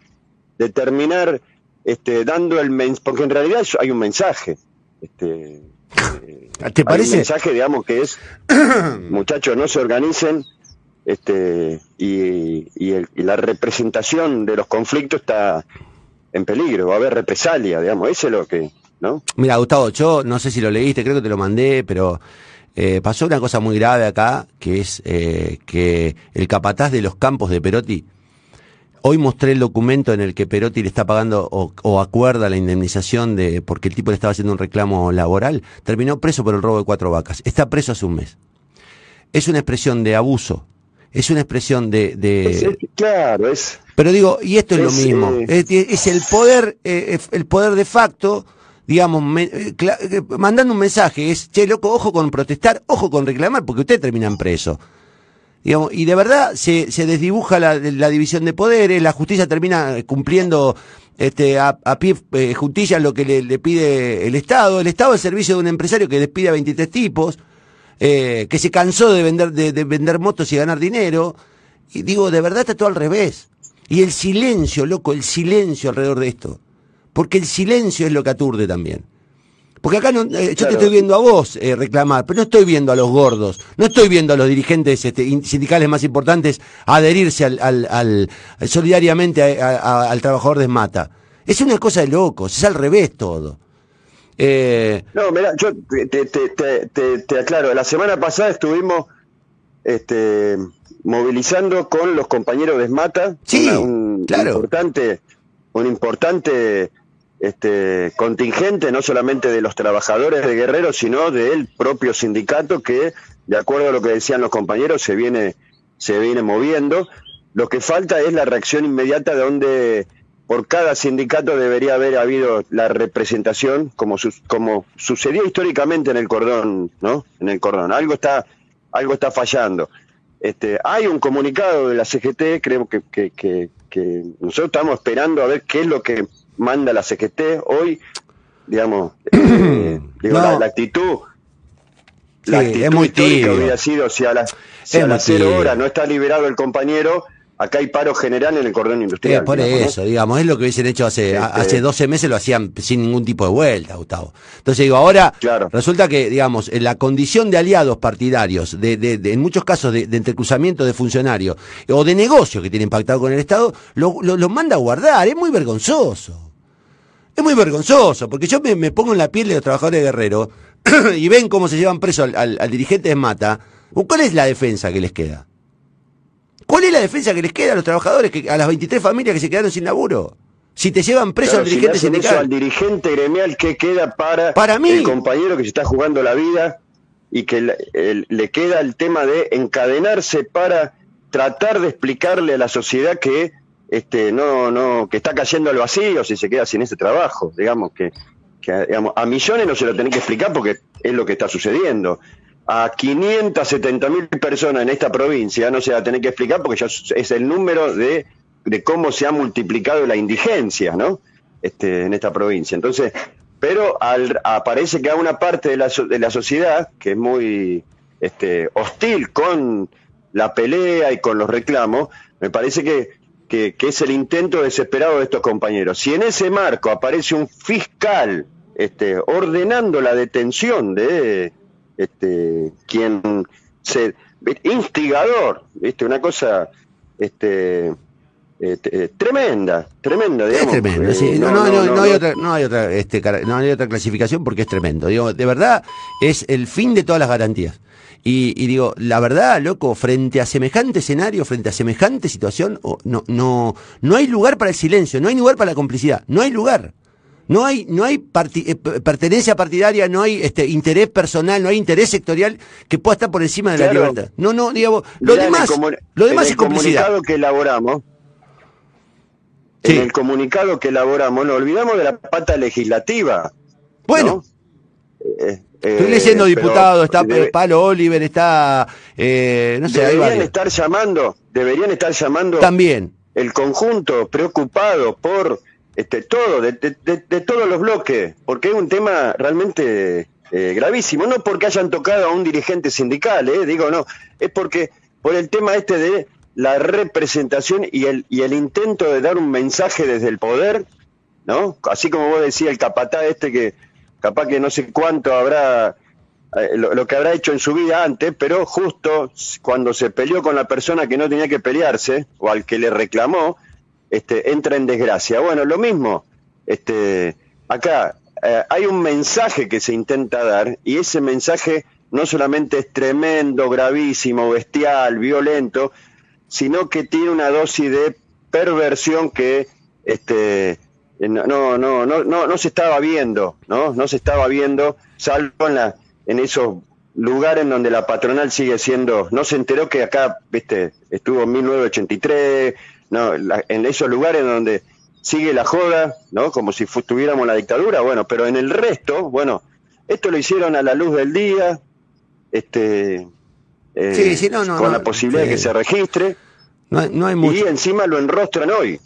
de 0.57 0.69
terminar 0.69 1.39
este, 1.83 2.25
dando 2.25 2.59
el 2.59 2.71
mensaje, 2.71 3.01
porque 3.03 3.23
en 3.23 3.29
realidad 3.29 3.63
hay 3.79 3.91
un 3.91 3.99
mensaje. 3.99 4.57
Este, 5.01 5.61
eh, 6.21 6.49
¿Te 6.73 6.83
parece? 6.83 7.11
un 7.11 7.17
mensaje, 7.17 7.53
digamos, 7.53 7.85
que 7.85 8.01
es, 8.01 8.19
muchachos, 9.09 9.55
no 9.55 9.67
se 9.67 9.79
organicen, 9.79 10.45
este, 11.05 11.79
y, 11.97 12.67
y, 12.75 13.07
la 13.15 13.35
representación 13.37 14.45
de 14.45 14.57
los 14.57 14.67
conflictos 14.67 15.21
está 15.21 15.65
en 16.33 16.45
peligro, 16.45 16.87
va 16.87 16.95
a 16.95 16.97
haber 16.97 17.13
represalia, 17.13 17.79
digamos, 17.79 18.09
eso 18.09 18.27
es 18.27 18.33
lo 18.33 18.45
que, 18.45 18.71
¿no? 18.99 19.23
Mira, 19.35 19.55
Gustavo, 19.57 19.89
yo 19.89 20.23
no 20.23 20.39
sé 20.39 20.51
si 20.51 20.59
lo 20.59 20.69
leíste, 20.69 21.03
creo 21.03 21.15
que 21.15 21.21
te 21.21 21.29
lo 21.29 21.37
mandé, 21.37 21.83
pero 21.85 22.19
eh, 22.75 23.01
pasó 23.01 23.25
una 23.25 23.39
cosa 23.39 23.59
muy 23.59 23.79
grave 23.79 24.05
acá, 24.05 24.47
que 24.59 24.81
es 24.81 25.01
eh, 25.05 25.59
que 25.65 26.15
el 26.33 26.47
capataz 26.47 26.91
de 26.91 27.01
los 27.01 27.15
campos 27.15 27.49
de 27.49 27.61
Perotti, 27.61 28.05
hoy 29.01 29.17
mostré 29.17 29.51
el 29.51 29.59
documento 29.59 30.13
en 30.13 30.21
el 30.21 30.33
que 30.33 30.47
Perotti 30.47 30.81
le 30.81 30.87
está 30.87 31.05
pagando 31.05 31.47
o, 31.51 31.99
acuerda 31.99 32.49
la 32.49 32.57
indemnización 32.57 33.35
de 33.35 33.61
porque 33.61 33.87
el 33.87 33.95
tipo 33.95 34.11
le 34.11 34.15
estaba 34.15 34.31
haciendo 34.31 34.53
un 34.53 34.59
reclamo 34.59 35.11
laboral, 35.11 35.63
terminó 35.83 36.19
preso 36.19 36.43
por 36.43 36.55
el 36.55 36.61
robo 36.61 36.79
de 36.79 36.83
cuatro 36.83 37.11
vacas. 37.11 37.41
Está 37.45 37.69
preso 37.69 37.91
hace 37.91 38.05
un 38.05 38.15
mes. 38.15 38.37
Es 39.33 39.47
una 39.47 39.59
expresión 39.59 40.03
de 40.03 40.15
abuso, 40.15 40.65
es 41.11 41.29
una 41.29 41.41
expresión 41.41 41.89
de... 41.91 42.77
claro, 42.95 43.49
es... 43.49 43.79
Pero 43.95 44.11
digo, 44.11 44.39
y 44.41 44.57
esto 44.57 44.75
es, 44.75 44.81
lo 44.81 44.91
mismo, 44.91 45.31
eh, 45.47 45.65
es, 45.67 46.07
el 46.07 46.21
poder, 46.29 46.77
el 46.83 47.45
poder 47.47 47.73
de 47.73 47.85
facto 47.85 48.45
digamos, 48.87 49.21
eh, 49.41 49.75
eh, 49.77 50.21
mandando 50.37 50.73
un 50.73 50.79
mensaje, 50.79 51.29
es, 51.29 51.51
che, 51.51 51.67
loco, 51.67 51.93
ojo 51.93 52.13
con 52.13 52.31
protestar, 52.31 52.81
ojo 52.87 53.11
con 53.11 53.25
reclamar, 53.25 53.65
porque 53.65 53.81
ustedes 53.81 54.01
terminan 54.01 54.37
preso. 54.37 54.79
Y 55.91 56.05
de 56.05 56.15
verdad 56.15 56.53
se, 56.55 56.91
se 56.91 57.05
desdibuja 57.05 57.59
la, 57.59 57.77
división 58.09 58.45
de 58.45 58.53
poderes, 58.53 59.01
la 59.01 59.11
justicia 59.11 59.47
termina 59.47 59.97
cumpliendo 60.05 60.75
este, 61.17 61.59
a, 61.59 61.77
pie 61.99 62.15
eh, 62.31 62.55
lo 63.01 63.13
que 63.13 63.25
le, 63.25 63.59
pide 63.59 64.27
el 64.27 64.35
Estado, 64.35 64.79
el 64.79 64.87
Estado 64.87 65.11
al 65.11 65.19
servicio 65.19 65.55
de 65.55 65.61
un 65.61 65.67
empresario 65.67 66.07
que 66.07 66.19
despide 66.19 66.49
a 66.49 66.53
23 66.53 66.89
tipos, 66.89 67.37
que 67.99 68.57
se 68.57 68.71
cansó 68.71 69.11
de 69.11 69.23
vender, 69.23 69.51
de, 69.51 69.73
de 69.73 69.83
vender 69.83 70.19
motos 70.19 70.53
y 70.53 70.55
ganar 70.55 70.79
dinero, 70.79 71.35
y 71.91 72.03
digo, 72.03 72.31
de 72.31 72.41
verdad 72.41 72.61
está 72.61 72.75
todo 72.75 72.87
al 72.87 72.95
revés. 72.95 73.49
Y 73.89 74.03
el 74.03 74.11
silencio, 74.11 74.85
loco, 74.85 75.11
el 75.11 75.23
silencio 75.23 75.89
alrededor 75.89 76.19
de 76.19 76.27
esto 76.29 76.59
porque 77.17 77.39
el 77.39 77.47
silencio 77.47 78.05
es 78.05 78.13
lo 78.13 78.23
que 78.23 78.29
aturde 78.29 78.67
también. 78.67 79.03
Porque 79.87 79.99
acá 79.99 80.11
no, 80.11 80.23
eh, 80.37 80.53
yo 80.53 80.67
te 80.67 80.73
estoy 80.73 80.89
viendo 80.89 81.15
a 81.15 81.17
vos 81.17 81.57
eh, 81.61 81.73
reclamar, 81.73 82.25
pero 82.25 82.35
no 82.35 82.43
estoy 82.43 82.65
viendo 82.65 82.91
a 82.91 82.95
los 82.97 83.09
gordos, 83.09 83.61
no 83.77 83.85
estoy 83.85 84.09
viendo 84.09 84.33
a 84.33 84.35
los 84.35 84.49
dirigentes 84.49 85.05
este, 85.05 85.23
sindicales 85.45 85.87
más 85.87 86.03
importantes 86.03 86.59
adherirse 86.85 87.45
al, 87.45 87.87
al, 87.89 88.29
solidariamente 88.65 89.61
al 89.61 90.21
trabajador 90.21 90.59
de 90.59 90.67
Mata. 90.67 91.09
Es 91.45 91.61
una 91.61 91.77
cosa 91.77 92.01
de 92.01 92.07
locos, 92.07 92.57
es 92.57 92.65
al 92.65 92.73
revés 92.73 93.15
todo. 93.15 93.59
Eh, 94.37 95.05
no, 95.13 95.31
mira, 95.31 95.53
yo 95.55 95.69
te, 95.87 97.39
aclaro, 97.39 97.73
la 97.73 97.85
semana 97.85 98.19
pasada 98.19 98.49
estuvimos 98.49 99.05
este, 99.85 100.57
movilizando 101.05 101.87
con 101.87 102.13
los 102.13 102.27
compañeros 102.27 102.77
de 102.77 102.83
Esmata, 102.83 103.37
sí, 103.45 103.69
un 103.69 104.25
claro. 104.25 104.49
importante, 104.49 105.21
un 105.71 105.85
importante 105.87 106.91
este, 107.39 108.13
contingente, 108.15 108.91
no 108.91 109.01
solamente 109.01 109.49
de 109.49 109.61
los 109.61 109.75
trabajadores 109.75 110.45
de 110.45 110.55
Guerrero, 110.55 110.93
sino 110.93 111.31
del 111.31 111.67
propio 111.67 112.13
sindicato 112.13 112.81
que, 112.81 113.13
de 113.45 113.57
acuerdo 113.57 113.89
a 113.89 113.91
lo 113.91 114.01
que 114.01 114.09
decían 114.09 114.41
los 114.41 114.49
compañeros, 114.49 115.01
se 115.01 115.15
viene, 115.15 115.55
se 115.97 116.17
viene 116.19 116.41
moviendo. 116.41 117.07
Lo 117.53 117.69
que 117.69 117.79
falta 117.79 118.19
es 118.21 118.33
la 118.33 118.45
reacción 118.45 118.85
inmediata 118.85 119.35
donde 119.35 120.07
por 120.47 120.67
cada 120.67 120.95
sindicato 120.95 121.57
debería 121.57 121.95
haber 121.95 122.17
habido 122.17 122.63
la 122.69 122.87
representación 122.87 123.89
como, 123.95 124.15
como 124.47 124.85
sucedía 124.95 125.43
históricamente 125.45 126.11
en 126.11 126.17
el 126.17 126.27
cordón, 126.27 126.91
¿no? 127.01 127.25
En 127.39 127.49
el 127.49 127.59
cordón. 127.59 127.91
Algo 127.91 128.13
está, 128.13 128.45
algo 128.91 129.13
está 129.13 129.29
fallando. 129.29 129.89
Este, 130.39 130.79
hay 130.83 131.07
un 131.07 131.19
comunicado 131.19 131.89
de 131.89 131.95
la 131.95 132.05
CGT, 132.05 132.61
creo 132.61 132.87
que, 132.87 133.01
que 133.11 134.23
nosotros 134.39 134.67
estamos 134.67 134.93
esperando 134.93 135.41
a 135.41 135.47
ver 135.47 135.63
qué 135.63 135.81
es 135.81 135.87
lo 135.87 136.01
que 136.01 136.27
manda 136.57 136.93
la 136.93 137.03
CGT 137.03 137.41
hoy, 137.65 137.99
digamos, 138.65 139.13
eh, 139.31 139.99
digo, 140.21 140.39
la, 140.39 140.65
actitud. 140.65 141.19
la 142.45 142.59
actitud 142.59 142.83
es 142.83 142.91
muy 142.91 143.09
tibio. 143.09 143.55
hubiera 143.55 143.77
sido 143.77 144.09
si 144.09 144.25
a 144.25 144.33
las, 144.33 144.55
si 144.83 144.99
a 144.99 145.07
las 145.07 145.23
cero 145.23 145.55
horas 145.57 145.77
no 145.77 145.85
está 145.85 146.05
liberado 146.05 146.47
el 146.47 146.55
compañero, 146.55 147.25
acá 147.57 147.79
hay 147.79 147.87
paro 147.87 148.13
general 148.13 148.57
en 148.57 148.67
el 148.67 148.71
cordón 148.71 149.01
industrial. 149.01 149.43
por 149.43 149.59
eso, 149.59 150.03
digamos, 150.03 150.39
es 150.39 150.45
lo 150.45 150.57
que 150.57 150.63
hubiesen 150.63 150.85
hecho 150.85 151.05
hace, 151.05 151.31
este, 151.31 151.37
hace 151.37 151.81
12 151.81 152.07
meses, 152.07 152.29
lo 152.29 152.35
hacían 152.35 152.73
sin 152.77 153.01
ningún 153.01 153.25
tipo 153.25 153.45
de 153.45 153.51
vuelta, 153.51 153.95
Gustavo. 153.95 154.33
Entonces 154.59 154.83
digo, 154.83 154.97
ahora 154.97 155.33
resulta 155.71 156.07
que, 156.07 156.29
digamos, 156.29 156.69
en 156.69 156.83
la 156.83 156.95
condición 156.95 157.49
de 157.49 157.57
aliados 157.57 157.97
partidarios, 157.97 158.79
de, 158.79 158.97
de, 158.97 159.33
en 159.33 159.41
muchos 159.41 159.63
casos 159.63 159.93
de, 159.93 160.07
de, 160.07 160.17
entrecruzamiento 160.17 160.85
de 160.85 160.93
funcionarios 160.93 161.57
o 161.89 162.03
de 162.03 162.15
negocio 162.15 162.61
que 162.61 162.69
tienen 162.69 162.89
pactado 162.89 163.19
con 163.19 163.33
el 163.33 163.39
Estado, 163.39 163.73
lo, 163.95 164.21
lo 164.21 164.49
manda 164.49 164.75
a 164.75 164.79
guardar, 164.79 165.27
es 165.27 165.35
muy 165.35 165.49
vergonzoso. 165.49 166.46
Es 167.37 167.43
muy 167.43 167.53
vergonzoso, 167.53 168.27
porque 168.27 168.47
yo 168.47 168.59
me, 168.61 168.91
pongo 168.91 169.11
en 169.11 169.19
la 169.19 169.31
piel 169.31 169.47
de 169.47 169.53
los 169.53 169.63
trabajadores 169.63 169.99
de 169.99 170.05
Guerrero 170.05 170.49
y 171.15 171.29
ven 171.29 171.47
cómo 171.49 171.67
se 171.67 171.77
llevan 171.77 171.99
preso 171.99 172.23
al, 172.23 172.71
dirigente 172.71 173.09
de 173.09 173.15
Mata. 173.15 173.59
¿Cuál 173.93 174.21
es 174.21 174.33
la 174.33 174.45
defensa 174.45 174.91
que 174.91 174.99
les 174.99 175.11
queda? 175.11 175.45
¿Cuál 176.65 176.85
es 176.85 176.91
la 176.91 176.99
defensa 176.99 177.35
que 177.35 177.43
les 177.43 177.53
queda 177.53 177.73
a 177.73 177.75
los 177.75 177.83
trabajadores, 177.83 178.31
que, 178.31 178.49
a 178.49 178.57
las 178.57 178.65
23 178.65 178.99
familias 179.03 179.35
que 179.35 179.39
se 179.39 179.51
quedaron 179.51 179.69
sin 179.69 179.83
laburo? 179.83 180.35
Si 180.73 180.91
te 180.91 181.03
llevan 181.03 181.33
preso 181.33 181.59
al 181.59 181.65
dirigente 181.65 181.99
sindical. 181.99 182.37
al 182.39 182.49
dirigente 182.49 183.11
gremial, 183.11 183.55
¿qué 183.55 183.77
queda 183.77 184.15
para, 184.15 184.55
para 184.55 184.79
mí, 184.79 184.89
el 184.89 185.03
compañero 185.03 185.57
que 185.57 185.63
se 185.63 185.69
está 185.69 185.85
jugando 185.85 186.23
la 186.23 186.33
vida 186.33 186.79
y 187.29 187.43
que 187.43 187.61
le 187.61 188.49
queda 188.49 188.79
el 188.79 188.95
tema 188.95 189.27
de 189.27 189.49
encadenarse 189.51 190.43
para 190.43 190.95
tratar 191.29 191.81
de 191.81 191.89
explicarle 191.89 192.55
a 192.55 192.57
la 192.57 192.67
sociedad 192.67 193.19
que 193.19 193.53
este, 193.89 194.31
no, 194.31 194.71
no, 194.71 195.07
que 195.09 195.17
está 195.17 195.33
cayendo 195.33 195.69
al 195.69 195.77
vacío 195.77 196.23
si 196.23 196.35
se 196.35 196.49
queda 196.49 196.65
sin 196.65 196.81
ese 196.81 196.95
trabajo, 196.95 197.53
digamos 197.55 197.91
que, 197.93 198.11
a 199.15 199.25
millones 199.25 199.65
no 199.65 199.75
se 199.75 199.85
lo 199.85 199.95
tenés 199.95 200.11
que 200.11 200.19
explicar 200.19 200.51
porque 200.51 200.77
es 201.01 201.13
lo 201.13 201.25
que 201.25 201.33
está 201.33 201.47
sucediendo. 201.47 202.19
A 202.65 202.91
570 202.97 204.09
mil 204.09 204.27
personas 204.27 204.81
en 204.81 204.89
esta 204.89 205.09
provincia 205.09 205.71
no 205.71 205.79
se 205.79 205.93
va 205.93 205.99
a 205.99 206.03
tener 206.03 206.19
que 206.19 206.27
explicar 206.27 206.61
porque 206.61 206.85
ya 206.85 206.87
es 207.15 207.31
el 207.31 207.47
número 207.47 207.95
de, 207.95 208.25
de 208.65 208.83
cómo 208.83 209.13
se 209.13 209.25
ha 209.25 209.31
multiplicado 209.31 210.05
la 210.05 210.17
indigencia, 210.17 210.97
¿no? 210.97 211.21
Este, 211.61 212.03
en 212.03 212.13
esta 212.13 212.33
provincia. 212.33 212.75
Entonces, 212.75 213.13
pero 213.59 214.01
al, 214.01 214.39
aparece 214.43 215.01
que 215.01 215.09
hay 215.09 215.17
una 215.17 215.39
parte 215.39 215.69
de 215.69 215.77
la, 215.77 215.87
de 215.87 216.19
la 216.19 216.29
sociedad 216.29 216.89
que 216.99 217.11
es 217.11 217.17
muy 217.17 217.83
este, 218.19 218.69
hostil 218.73 219.31
con 219.31 219.89
la 220.33 220.53
pelea 220.53 221.11
y 221.11 221.19
con 221.19 221.37
los 221.37 221.49
reclamos, 221.49 222.09
me 222.39 222.49
parece 222.49 222.83
que 222.83 223.16
que, 223.47 223.75
es 223.79 224.01
el 224.01 224.11
intento 224.11 224.61
desesperado 224.61 225.17
de 225.17 225.23
estos 225.23 225.41
compañeros. 225.41 225.99
Si 225.99 226.13
en 226.13 226.23
ese 226.23 226.49
marco 226.49 226.89
aparece 226.89 227.35
un 227.35 227.47
fiscal 227.47 228.45
este, 228.75 229.17
ordenando 229.17 230.01
la 230.01 230.13
detención 230.13 230.93
de 230.93 231.53
este, 231.97 232.71
quien 232.85 233.45
se 233.81 234.15
instigador, 234.63 235.63
¿viste? 235.73 236.05
una 236.05 236.21
cosa 236.21 236.69
este, 237.17 237.93
este 238.59 239.09
tremenda, 239.09 239.87
tremenda, 240.01 240.47
digamos. 240.47 240.75
Es 240.75 240.81
tremendo, 240.81 241.13
sí. 241.13 241.39
no, 241.39 241.51
no, 241.51 241.85
no, 241.85 242.01
hay 242.01 242.11
otra, 242.11 242.33
no 242.35 242.53
hay 242.53 242.63
otra, 242.63 242.91
este, 242.91 243.21
no 243.45 243.55
hay 243.55 243.71
otra 243.71 243.87
clasificación 243.87 244.43
porque 244.43 244.61
es 244.61 244.67
tremendo. 244.67 245.07
Digo, 245.07 245.33
de 245.33 245.45
verdad 245.45 245.83
es 246.21 246.45
el 246.47 246.67
fin 246.67 246.93
de 246.93 247.03
todas 247.03 247.19
las 247.19 247.29
garantías. 247.29 247.79
Y, 248.23 248.67
digo, 248.67 248.93
la 248.97 249.19
verdad, 249.19 249.61
loco, 249.61 249.95
frente 249.95 250.41
a 250.41 250.45
semejante 250.45 250.99
escenario, 250.99 251.45
frente 251.45 251.69
a 251.69 251.71
semejante 251.71 252.27
situación, 252.27 252.79
no, 253.03 253.23
no, 253.27 253.75
no 254.01 254.15
hay 254.15 254.27
lugar 254.27 254.57
para 254.57 254.69
el 254.69 254.75
silencio, 254.75 255.21
no 255.21 255.29
hay 255.29 255.35
lugar 255.35 255.55
para 255.55 255.71
la 255.71 255.75
complicidad, 255.75 256.23
no 256.27 256.41
hay 256.41 256.51
lugar. 256.51 256.93
No 257.47 257.65
hay, 257.65 257.85
no 257.87 258.03
hay 258.03 258.21
eh, 258.55 258.75
pertenencia 258.75 259.55
partidaria, 259.55 260.09
no 260.09 260.21
hay 260.21 260.41
este 260.43 260.65
interés 260.65 261.07
personal, 261.09 261.63
no 261.63 261.69
hay 261.69 261.77
interés 261.77 262.09
sectorial 262.09 262.59
que 262.89 262.99
pueda 262.99 263.13
estar 263.13 263.31
por 263.31 263.41
encima 263.41 263.71
de 263.71 263.77
la 263.77 263.93
libertad. 263.93 264.31
No, 264.35 264.51
no, 264.51 264.73
digamos, 264.73 265.03
lo 265.21 265.37
demás, 265.37 265.69
lo 266.13 266.25
demás 266.25 266.49
es 266.49 266.57
complicidad. 266.57 267.03
comunicado 267.03 267.21
que 267.21 267.35
elaboramos, 267.35 268.03
en 269.83 270.01
el 270.01 270.11
comunicado 270.11 270.79
que 270.79 270.89
elaboramos, 270.89 271.45
no 271.45 271.53
olvidamos 271.53 271.97
de 271.97 272.03
la 272.03 272.17
pata 272.17 272.57
legislativa. 272.57 273.53
Bueno. 274.05 274.43
Eh, 275.19 275.61
Estoy 275.81 276.07
leyendo 276.09 276.45
eh, 276.45 276.49
diputado, 276.49 277.03
está 277.03 277.23
Palo 277.51 277.83
Oliver, 277.83 278.21
está, 278.23 278.87
eh, 279.15 279.77
no 279.81 279.89
sé, 279.89 280.01
deberían 280.01 280.41
estar 280.41 280.67
llamando, 280.69 281.37
deberían 281.51 281.91
estar 281.91 282.11
llamando 282.11 282.59
también. 282.59 283.13
el 283.35 283.53
conjunto 283.53 284.27
preocupado 284.27 285.15
por 285.17 285.61
este 285.95 286.21
todo, 286.21 286.61
de, 286.61 286.71
todos 287.41 287.67
los 287.67 287.79
bloques, 287.79 288.35
porque 288.45 288.69
es 288.69 288.73
un 288.73 288.89
tema 288.89 289.33
realmente 289.37 290.29
eh, 290.51 290.73
gravísimo, 290.75 291.25
no 291.25 291.43
porque 291.43 291.65
hayan 291.67 291.89
tocado 291.89 292.27
a 292.27 292.31
un 292.31 292.43
dirigente 292.43 292.91
sindical, 292.91 293.49
eh, 293.49 293.65
digo 293.65 293.89
no, 293.89 294.05
es 294.39 294.49
porque 294.51 294.91
por 295.21 295.35
el 295.35 295.49
tema 295.49 295.75
este 295.75 295.97
de 295.97 296.27
la 296.55 296.79
representación 296.79 297.85
y 297.91 298.05
el, 298.05 298.25
y 298.29 298.41
el 298.41 298.53
intento 298.53 299.11
de 299.11 299.21
dar 299.21 299.37
un 299.37 299.51
mensaje 299.51 300.05
desde 300.05 300.27
el 300.27 300.39
poder, 300.39 300.85
¿no? 301.45 301.77
Así 301.83 302.09
como 302.09 302.29
vos 302.29 302.41
decías, 302.41 302.71
el 302.71 302.77
capatá 302.77 303.25
este 303.25 303.51
que 303.51 303.73
capaz 304.19 304.47
que 304.47 304.59
no 304.59 304.69
sé 304.69 304.91
cuánto 304.91 305.33
habrá, 305.33 305.95
eh, 306.55 306.77
lo, 306.77 307.05
que 307.07 307.15
habrá 307.15 307.33
hecho 307.33 307.51
en 307.51 307.59
su 307.59 307.73
vida 307.73 308.03
antes, 308.03 308.33
pero 308.37 308.65
justo 308.65 309.31
cuando 309.61 309.93
se 309.93 310.09
peleó 310.09 310.41
con 310.41 310.55
la 310.55 310.67
persona 310.67 311.07
que 311.07 311.17
no 311.17 311.29
tenía 311.29 311.47
que 311.47 311.59
pelearse, 311.59 312.25
o 312.37 312.49
al 312.49 312.65
que 312.65 312.79
le 312.79 312.89
reclamó, 312.89 313.57
este, 314.09 314.51
entra 314.51 314.75
en 314.75 314.85
desgracia. 314.85 315.39
Bueno, 315.39 315.65
lo 315.65 315.77
mismo, 315.77 316.25
este, 316.65 317.35
acá 317.67 318.17
eh, 318.43 318.63
hay 318.69 318.85
un 318.85 319.01
mensaje 319.01 319.67
que 319.67 319.79
se 319.79 319.93
intenta 319.93 320.43
dar 320.43 320.79
y 320.83 320.97
ese 320.97 321.21
mensaje 321.21 321.85
no 322.11 322.25
solamente 322.25 322.79
es 322.79 322.93
tremendo, 322.93 323.69
gravísimo, 323.69 324.49
bestial, 324.51 325.17
violento, 325.17 325.91
sino 326.47 326.89
que 326.89 327.03
tiene 327.03 327.29
una 327.29 327.49
dosis 327.49 327.91
de 327.91 328.15
perversión 328.49 329.29
que 329.29 329.67
este, 330.05 330.79
no, 331.19 331.45
no, 331.45 331.77
no, 331.77 332.05
no, 332.05 332.47
no, 332.47 332.57
se 332.57 332.67
estaba 332.67 332.99
viendo, 332.99 333.55
¿no? 333.67 333.93
No 333.93 334.07
se 334.07 334.17
estaba 334.17 334.47
viendo, 334.47 334.97
salvo 335.17 335.67
en, 335.67 335.75
la, 335.75 335.95
en 336.25 336.39
esos 336.39 336.77
lugares 337.15 337.63
en 337.63 337.71
donde 337.71 337.89
la 337.89 338.05
patronal 338.05 338.51
sigue 338.51 338.77
siendo, 338.77 339.27
no 339.31 339.43
se 339.43 339.55
enteró 339.55 339.89
que 339.89 340.03
acá, 340.03 340.37
viste, 340.51 340.93
estuvo 341.09 341.43
en 341.43 341.51
1983, 341.51 342.75
no, 343.09 343.33
en 343.33 343.85
esos 343.85 344.09
lugares 344.09 344.43
donde 344.43 344.83
sigue 345.21 345.53
la 345.53 345.65
joda, 345.65 346.15
¿no? 346.31 346.51
Como 346.51 346.71
si 346.71 346.85
tuviéramos 346.85 347.47
la 347.47 347.55
dictadura, 347.55 348.01
bueno, 348.01 348.27
pero 348.27 348.45
en 348.45 348.55
el 348.55 348.69
resto, 348.69 349.29
bueno, 349.29 349.63
esto 350.07 350.29
lo 350.29 350.37
hicieron 350.37 350.75
a 350.75 350.83
la 350.83 350.93
luz 350.93 351.15
del 351.15 351.33
día, 351.33 351.79
este, 352.51 353.27
eh, 353.95 354.49
con 354.77 354.91
la 354.91 355.01
posibilidad 355.01 355.43
de 355.43 355.49
que 355.49 355.57
se 355.57 355.73
registre, 355.73 356.35
no 356.89 357.25
hay, 357.25 357.35
mucho. 357.35 357.65
y 357.65 357.67
encima 357.67 358.07
lo 358.07 358.19
enrostran 358.19 358.69
hoy. 358.71 358.99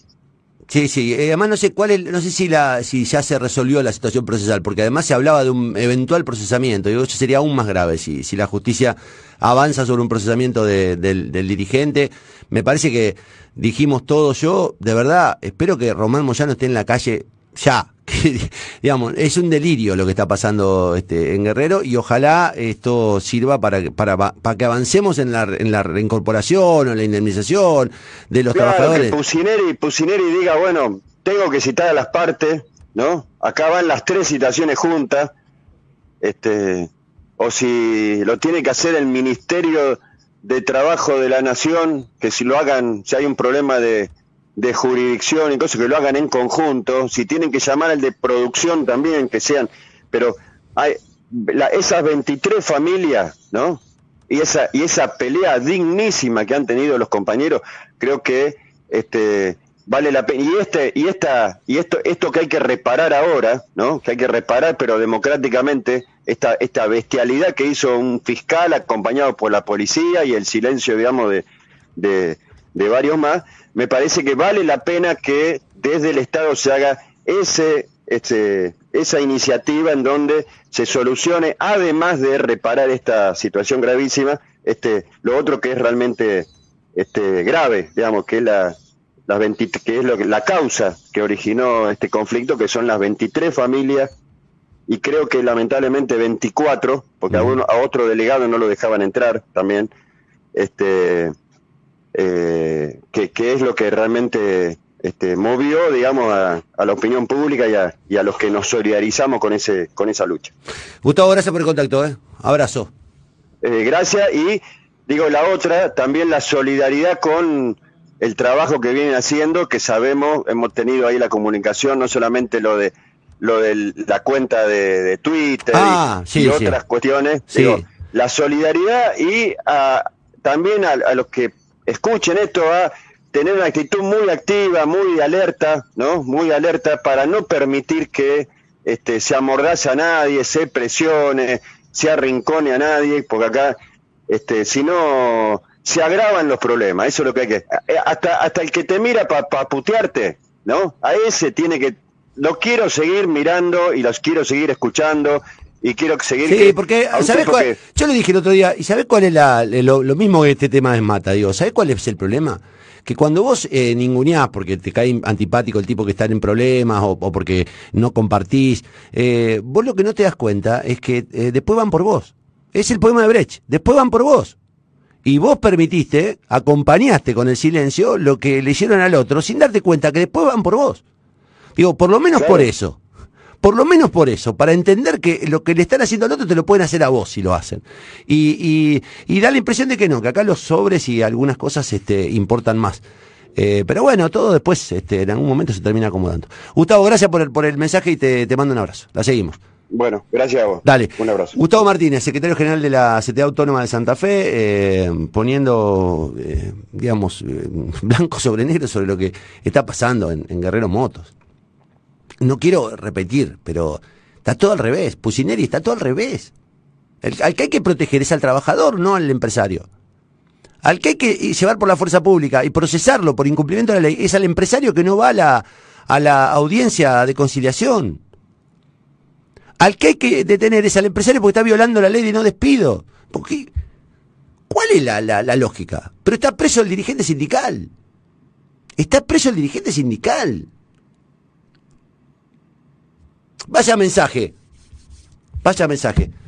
Sí, 0.71 0.87
sí. 0.87 1.13
Eh, 1.13 1.27
además 1.27 1.49
no 1.49 1.57
sé 1.57 1.73
cuál 1.73 1.91
es, 1.91 2.01
no 2.05 2.21
sé 2.21 2.31
si 2.31 2.47
la, 2.47 2.81
si 2.81 3.03
ya 3.03 3.21
se 3.21 3.37
resolvió 3.37 3.83
la 3.83 3.91
situación 3.91 4.23
procesal, 4.23 4.61
porque 4.61 4.83
además 4.83 5.05
se 5.05 5.13
hablaba 5.13 5.43
de 5.43 5.49
un 5.49 5.75
eventual 5.75 6.23
procesamiento. 6.23 6.87
Digo, 6.87 7.03
eso 7.03 7.17
sería 7.17 7.39
aún 7.39 7.53
más 7.57 7.67
grave 7.67 7.97
si, 7.97 8.23
si 8.23 8.37
la 8.37 8.47
justicia 8.47 8.95
avanza 9.39 9.85
sobre 9.85 10.01
un 10.01 10.07
procesamiento 10.07 10.63
del, 10.63 11.01
del 11.01 11.47
dirigente. 11.49 12.09
Me 12.49 12.63
parece 12.63 12.89
que 12.89 13.17
dijimos 13.53 14.05
todo 14.05 14.31
yo, 14.31 14.77
de 14.79 14.93
verdad, 14.93 15.39
espero 15.41 15.77
que 15.77 15.93
Román 15.93 16.23
Moyano 16.23 16.53
esté 16.53 16.67
en 16.67 16.73
la 16.73 16.85
calle 16.85 17.25
ya. 17.53 17.93
digamos, 18.81 19.13
es 19.17 19.37
un 19.37 19.49
delirio 19.49 19.95
lo 19.95 20.05
que 20.05 20.11
está 20.11 20.27
pasando 20.27 20.95
este, 20.95 21.35
en 21.35 21.43
Guerrero 21.43 21.83
y 21.83 21.95
ojalá 21.95 22.53
esto 22.55 23.19
sirva 23.19 23.59
para, 23.59 23.91
para, 23.91 24.17
para 24.17 24.57
que 24.57 24.65
avancemos 24.65 25.19
en 25.19 25.31
la, 25.31 25.43
en 25.43 25.71
la 25.71 25.83
reincorporación 25.83 26.87
o 26.87 26.91
en 26.91 26.97
la 26.97 27.03
indemnización 27.03 27.91
de 28.29 28.43
los 28.43 28.53
trabajadores. 28.53 29.11
Que 29.11 29.17
Pusineri, 29.17 29.73
Pusineri 29.73 30.23
diga, 30.39 30.57
bueno, 30.57 31.01
tengo 31.23 31.49
que 31.49 31.61
citar 31.61 31.89
a 31.89 31.93
las 31.93 32.07
partes, 32.07 32.63
¿no? 32.93 33.25
Acá 33.39 33.69
van 33.69 33.87
las 33.87 34.05
tres 34.05 34.27
citaciones 34.27 34.77
juntas, 34.77 35.31
este, 36.19 36.89
o 37.37 37.51
si 37.51 38.23
lo 38.25 38.37
tiene 38.37 38.63
que 38.63 38.69
hacer 38.69 38.95
el 38.95 39.05
Ministerio 39.05 39.99
de 40.43 40.61
Trabajo 40.61 41.19
de 41.19 41.29
la 41.29 41.41
Nación, 41.41 42.07
que 42.19 42.31
si 42.31 42.43
lo 42.43 42.57
hagan, 42.57 43.03
si 43.05 43.15
hay 43.15 43.25
un 43.25 43.35
problema 43.35 43.79
de, 43.79 44.09
de 44.55 44.73
jurisdicción 44.73 45.51
y 45.53 45.57
cosas, 45.57 45.79
que 45.79 45.87
lo 45.87 45.97
hagan 45.97 46.15
en 46.15 46.27
conjunto, 46.27 47.07
si 47.07 47.25
tienen 47.25 47.51
que 47.51 47.59
llamar 47.59 47.91
al 47.91 48.01
de 48.01 48.11
producción 48.11 48.85
también, 48.85 49.29
que 49.29 49.39
sean, 49.39 49.69
pero 50.09 50.35
hay 50.75 50.95
esas 51.71 52.03
23 52.03 52.63
familias, 52.63 53.37
¿no? 53.51 53.81
Y 54.27 54.39
esa, 54.39 54.69
y 54.73 54.83
esa 54.83 55.17
pelea 55.17 55.59
dignísima 55.59 56.45
que 56.45 56.55
han 56.55 56.65
tenido 56.65 56.97
los 56.97 57.09
compañeros, 57.09 57.61
creo 57.97 58.21
que 58.21 58.55
este 58.89 59.57
vale 59.85 60.11
la 60.11 60.25
pena. 60.25 60.43
Y 60.43 60.57
este, 60.59 60.91
y 60.95 61.07
esta, 61.07 61.59
y 61.67 61.77
esto, 61.77 61.99
esto 62.03 62.31
que 62.31 62.41
hay 62.41 62.47
que 62.47 62.59
reparar 62.59 63.13
ahora, 63.13 63.63
¿no? 63.75 63.99
Que 63.99 64.11
hay 64.11 64.17
que 64.17 64.27
reparar, 64.27 64.77
pero 64.77 64.99
democráticamente, 64.99 66.05
esta, 66.25 66.53
esta 66.59 66.87
bestialidad 66.87 67.55
que 67.55 67.65
hizo 67.65 67.97
un 67.97 68.21
fiscal 68.21 68.73
acompañado 68.73 69.35
por 69.35 69.51
la 69.51 69.65
policía 69.65 70.23
y 70.23 70.33
el 70.33 70.45
silencio, 70.45 70.95
digamos, 70.95 71.29
de, 71.31 71.45
de, 71.95 72.37
de 72.73 72.89
varios 72.89 73.17
más, 73.17 73.43
me 73.73 73.87
parece 73.87 74.23
que 74.23 74.35
vale 74.35 74.63
la 74.63 74.83
pena 74.83 75.15
que 75.15 75.61
desde 75.75 76.11
el 76.11 76.17
Estado 76.17 76.55
se 76.55 76.71
haga 76.71 76.99
ese, 77.25 77.89
este, 78.07 78.75
esa 78.93 79.19
iniciativa 79.19 79.91
en 79.91 80.03
donde 80.03 80.45
se 80.69 80.85
solucione, 80.85 81.55
además 81.59 82.19
de 82.19 82.37
reparar 82.37 82.89
esta 82.89 83.35
situación 83.35 83.81
gravísima, 83.81 84.39
este, 84.63 85.05
lo 85.21 85.37
otro 85.37 85.59
que 85.59 85.71
es 85.71 85.77
realmente 85.77 86.47
este, 86.95 87.43
grave, 87.43 87.89
digamos, 87.95 88.25
que 88.25 88.37
es 88.37 88.43
la, 88.43 88.75
las 89.27 89.57
que 89.83 89.99
es 89.99 90.03
lo 90.03 90.17
que, 90.17 90.25
la 90.25 90.41
causa 90.41 90.97
que 91.13 91.21
originó 91.21 91.89
este 91.89 92.09
conflicto, 92.09 92.57
que 92.57 92.67
son 92.67 92.87
las 92.87 92.99
23 92.99 93.53
familias 93.53 94.17
y 94.87 94.99
creo 94.99 95.27
que 95.27 95.41
lamentablemente 95.41 96.15
24, 96.15 97.05
porque 97.19 97.37
a, 97.37 97.43
uno, 97.43 97.65
a 97.67 97.77
otro 97.77 98.07
delegado 98.07 98.47
no 98.47 98.57
lo 98.57 98.67
dejaban 98.67 99.01
entrar 99.01 99.43
también, 99.53 99.89
este, 100.53 101.31
eh, 102.13 102.99
que, 103.11 103.53
es 103.53 103.61
lo 103.61 103.75
que 103.75 103.89
realmente 103.89 104.77
este, 104.99 105.35
movió, 105.35 105.91
digamos, 105.91 106.31
a, 106.33 106.61
la 106.77 106.93
opinión 106.93 107.27
pública 107.27 107.67
y 107.67 107.75
a, 107.75 107.95
y 108.09 108.17
a, 108.17 108.23
los 108.23 108.37
que 108.37 108.49
nos 108.51 108.67
solidarizamos 108.67 109.39
con 109.39 109.53
ese 109.53 109.89
con 109.93 110.09
esa 110.09 110.25
lucha. 110.25 110.53
Gustavo, 111.01 111.29
gracias 111.29 111.51
por 111.51 111.61
el 111.61 111.67
contacto, 111.67 112.05
¿eh? 112.05 112.17
Abrazo. 112.41 112.91
Eh, 113.61 113.83
gracias 113.83 114.33
y 114.33 114.61
digo 115.07 115.29
la 115.29 115.49
otra, 115.49 115.93
también 115.93 116.29
la 116.29 116.41
solidaridad 116.41 117.19
con 117.19 117.79
el 118.19 118.35
trabajo 118.35 118.79
que 118.81 118.93
vienen 118.93 119.15
haciendo, 119.15 119.67
que 119.67 119.79
sabemos, 119.79 120.43
hemos 120.47 120.73
tenido 120.73 121.07
ahí 121.07 121.17
la 121.17 121.29
comunicación, 121.29 121.99
no 121.99 122.07
solamente 122.07 122.59
lo 122.61 122.77
de 122.77 122.93
lo 123.39 123.59
de 123.59 123.93
la 123.95 124.19
cuenta 124.19 124.67
de, 124.67 125.17
Twitter 125.17 125.73
y, 125.73 125.77
ah, 125.79 126.23
otras 126.53 126.83
cuestiones, 126.83 127.41
la 128.11 128.29
solidaridad 128.29 129.17
y 129.17 129.55
también 130.41 130.85
a, 130.85 130.95
los 131.15 131.27
que 131.27 131.51
escuchen 131.91 132.37
esto, 132.37 132.71
a 132.71 132.91
tener 133.31 133.53
una 133.53 133.65
actitud 133.65 134.01
muy 134.01 134.29
activa, 134.29 134.85
muy 134.85 135.19
alerta, 135.19 135.85
¿no? 135.95 136.23
Muy 136.23 136.51
alerta 136.51 137.01
para 137.01 137.25
no 137.25 137.45
permitir 137.45 138.09
que 138.09 138.47
este, 138.83 139.19
se 139.19 139.35
amordace 139.35 139.89
a 139.89 139.95
nadie, 139.95 140.43
se 140.43 140.67
presione, 140.67 141.61
se 141.91 142.09
arrincone 142.09 142.73
a 142.73 142.77
nadie, 142.77 143.23
porque 143.23 143.45
acá, 143.45 143.77
este, 144.27 144.65
si 144.65 144.83
no, 144.83 145.61
se 145.83 146.03
agravan 146.03 146.47
los 146.47 146.59
problemas, 146.59 147.07
eso 147.07 147.23
es 147.23 147.27
lo 147.27 147.33
que 147.33 147.41
hay 147.41 147.47
que... 147.47 147.55
Eh, 147.87 147.95
hasta, 148.05 148.37
hasta 148.37 148.61
el 148.61 148.71
que 148.71 148.83
te 148.83 148.99
mira 148.99 149.27
para 149.27 149.67
putearte, 149.67 150.37
¿no? 150.65 150.95
A 151.01 151.13
ese 151.13 151.51
tiene 151.51 151.79
que... 151.79 151.95
Lo 152.35 152.59
quiero 152.59 152.89
seguir 152.89 153.27
mirando 153.27 153.93
y 153.93 154.01
los 154.01 154.19
quiero 154.19 154.45
seguir 154.45 154.71
escuchando 154.71 155.43
y 155.81 155.95
quiero 155.95 156.17
seguir. 156.21 156.47
Sí, 156.49 156.73
porque, 156.73 157.07
¿sabes 157.21 157.47
cuál? 157.47 157.77
Yo 157.95 158.07
le 158.07 158.13
dije 158.13 158.31
el 158.31 158.37
otro 158.37 158.51
día, 158.51 158.75
¿y 158.77 158.83
sabes 158.83 159.05
cuál 159.05 159.23
es 159.23 159.33
la, 159.33 159.65
lo, 159.65 160.15
mismo 160.15 160.43
que 160.43 160.51
este 160.51 160.69
tema 160.69 160.93
de 160.93 161.01
mata? 161.01 161.31
Digo, 161.31 161.53
¿sabes 161.53 161.73
cuál 161.73 161.89
es 161.89 162.07
el 162.07 162.17
problema? 162.17 162.59
Que 163.03 163.15
cuando 163.15 163.41
vos 163.41 163.67
eh, 163.71 163.95
ninguneás 163.95 164.49
porque 164.49 164.77
te 164.77 164.91
cae 164.91 165.19
antipático 165.23 165.79
el 165.79 165.87
tipo 165.87 166.05
que 166.05 166.11
está 166.11 166.25
en 166.25 166.39
problemas 166.39 167.01
o, 167.03 167.17
porque 167.17 167.67
no 167.93 168.11
compartís, 168.11 168.83
eh, 169.11 169.59
vos 169.63 169.83
lo 169.83 169.95
que 169.95 170.03
no 170.03 170.13
te 170.13 170.23
das 170.23 170.35
cuenta 170.35 170.81
es 170.81 171.01
que 171.01 171.25
eh, 171.31 171.51
después 171.51 171.77
van 171.77 171.89
por 171.89 172.03
vos. 172.03 172.35
Es 172.73 172.91
el 172.91 172.99
poema 172.99 173.23
de 173.23 173.27
Brecht, 173.27 173.63
después 173.67 173.97
van 173.97 174.11
por 174.11 174.23
vos. 174.23 174.57
Y 175.23 175.39
vos 175.39 175.57
permitiste, 175.57 176.39
acompañaste 176.47 177.33
con 177.33 177.47
el 177.47 177.57
silencio 177.57 178.17
lo 178.17 178.37
que 178.37 178.61
le 178.61 178.71
hicieron 178.71 179.01
al 179.01 179.13
otro 179.15 179.41
sin 179.41 179.59
darte 179.59 179.81
cuenta 179.81 180.11
que 180.11 180.19
después 180.19 180.45
van 180.45 180.63
por 180.63 180.75
vos. 180.75 181.03
Digo, 181.75 181.95
por 181.95 182.09
lo 182.09 182.19
menos 182.19 182.43
por 182.43 182.61
eso. 182.61 182.99
Por 183.61 183.77
lo 183.77 183.85
menos 183.85 184.09
por 184.09 184.27
eso, 184.27 184.55
para 184.55 184.73
entender 184.73 185.21
que 185.21 185.45
lo 185.47 185.63
que 185.63 185.75
le 185.75 185.83
están 185.83 186.01
haciendo 186.01 186.25
al 186.25 186.31
otro 186.31 186.47
te 186.47 186.55
lo 186.55 186.65
pueden 186.65 186.83
hacer 186.83 187.03
a 187.03 187.09
vos 187.09 187.29
si 187.29 187.43
lo 187.43 187.53
hacen. 187.53 187.83
Y, 188.25 189.03
y, 189.27 189.39
da 189.39 189.51
la 189.51 189.59
impresión 189.59 189.87
de 189.87 189.97
que 189.97 190.09
no, 190.09 190.19
que 190.19 190.29
acá 190.29 190.43
los 190.43 190.59
sobres 190.59 191.07
y 191.07 191.21
algunas 191.21 191.57
cosas 191.57 191.93
este, 191.93 192.27
importan 192.31 192.79
más. 192.79 193.03
Eh, 193.55 193.83
pero 193.85 194.01
bueno, 194.01 194.29
todo 194.31 194.51
después 194.53 194.91
este, 194.91 195.21
en 195.21 195.29
algún 195.29 195.47
momento 195.47 195.73
se 195.73 195.81
termina 195.81 196.07
acomodando. 196.07 196.47
Gustavo, 196.73 197.03
gracias 197.03 197.29
por 197.29 197.41
el, 197.41 197.51
por 197.51 197.65
el 197.65 197.77
mensaje 197.77 198.11
y 198.11 198.17
te, 198.17 198.47
te 198.47 198.57
mando 198.57 198.71
un 198.71 198.79
abrazo. 198.79 199.07
La 199.13 199.23
seguimos. 199.23 199.57
Bueno, 199.91 200.25
gracias 200.31 200.63
a 200.63 200.65
vos. 200.65 200.81
Dale. 200.83 201.09
Un 201.19 201.29
abrazo. 201.29 201.55
Gustavo 201.55 201.83
Martínez, 201.83 202.23
secretario 202.23 202.55
general 202.55 202.81
de 202.81 202.89
la 202.89 203.21
CTA 203.23 203.43
Autónoma 203.43 203.81
de 203.81 203.87
Santa 203.87 204.15
Fe, 204.15 205.05
eh, 205.05 205.11
poniendo, 205.31 206.33
eh, 206.39 206.73
digamos, 206.93 207.43
blanco 208.01 208.39
sobre 208.39 208.65
negro 208.65 208.87
sobre 208.87 209.05
lo 209.05 209.17
que 209.17 209.33
está 209.63 209.85
pasando 209.85 210.31
en, 210.31 210.47
en 210.49 210.61
Guerrero 210.61 210.87
Motos 210.87 211.35
no 212.41 212.57
quiero 212.57 212.95
repetir, 212.95 213.57
pero 213.63 214.01
está 214.37 214.55
todo 214.55 214.73
al 214.73 214.79
revés. 214.79 215.15
Pusineri 215.15 215.63
está 215.63 215.81
todo 215.81 215.93
al 215.93 215.99
revés. 216.01 216.53
Al 217.21 217.53
que 217.53 217.63
hay 217.63 217.69
que 217.69 217.81
proteger 217.81 218.23
es 218.23 218.31
al 218.31 218.41
trabajador, 218.41 218.99
no 218.99 219.15
al 219.15 219.29
empresario. 219.29 219.87
Al 220.81 220.99
que 220.99 221.09
hay 221.09 221.15
que 221.15 221.53
llevar 221.53 221.77
por 221.77 221.87
la 221.87 221.95
fuerza 221.95 222.23
pública 222.23 222.65
y 222.65 222.71
procesarlo 222.71 223.35
por 223.35 223.47
incumplimiento 223.47 223.93
de 223.93 224.01
la 224.01 224.07
ley 224.09 224.17
es 224.19 224.33
al 224.33 224.43
empresario 224.43 224.93
que 224.93 225.03
no 225.03 225.15
va 225.15 225.29
a 225.29 225.33
la, 225.33 225.65
a 226.07 226.19
la 226.19 226.51
audiencia 226.51 227.25
de 227.27 227.35
conciliación. 227.35 228.19
Al 229.77 229.97
que 229.97 230.07
hay 230.07 230.15
que 230.15 230.43
detener 230.43 230.85
es 230.85 230.97
al 230.97 231.05
empresario 231.05 231.41
porque 231.41 231.51
está 231.51 231.63
violando 231.63 232.01
la 232.01 232.09
ley 232.09 232.23
de 232.23 232.33
no 232.33 232.41
despido. 232.41 233.05
¿Cuál 233.31 234.87
es 234.93 235.03
la, 235.03 235.21
la, 235.21 235.43
la 235.43 235.55
lógica? 235.55 236.11
Pero 236.23 236.35
está 236.35 236.57
preso 236.57 236.81
el 236.81 236.89
dirigente 236.89 237.23
sindical. 237.23 237.89
Está 238.97 239.21
preso 239.21 239.49
el 239.49 239.55
dirigente 239.55 239.91
sindical. 239.91 240.67
Vaya 243.71 243.95
mensaje. 243.95 244.53
Vaya 245.63 245.87
mensaje. 245.87 246.31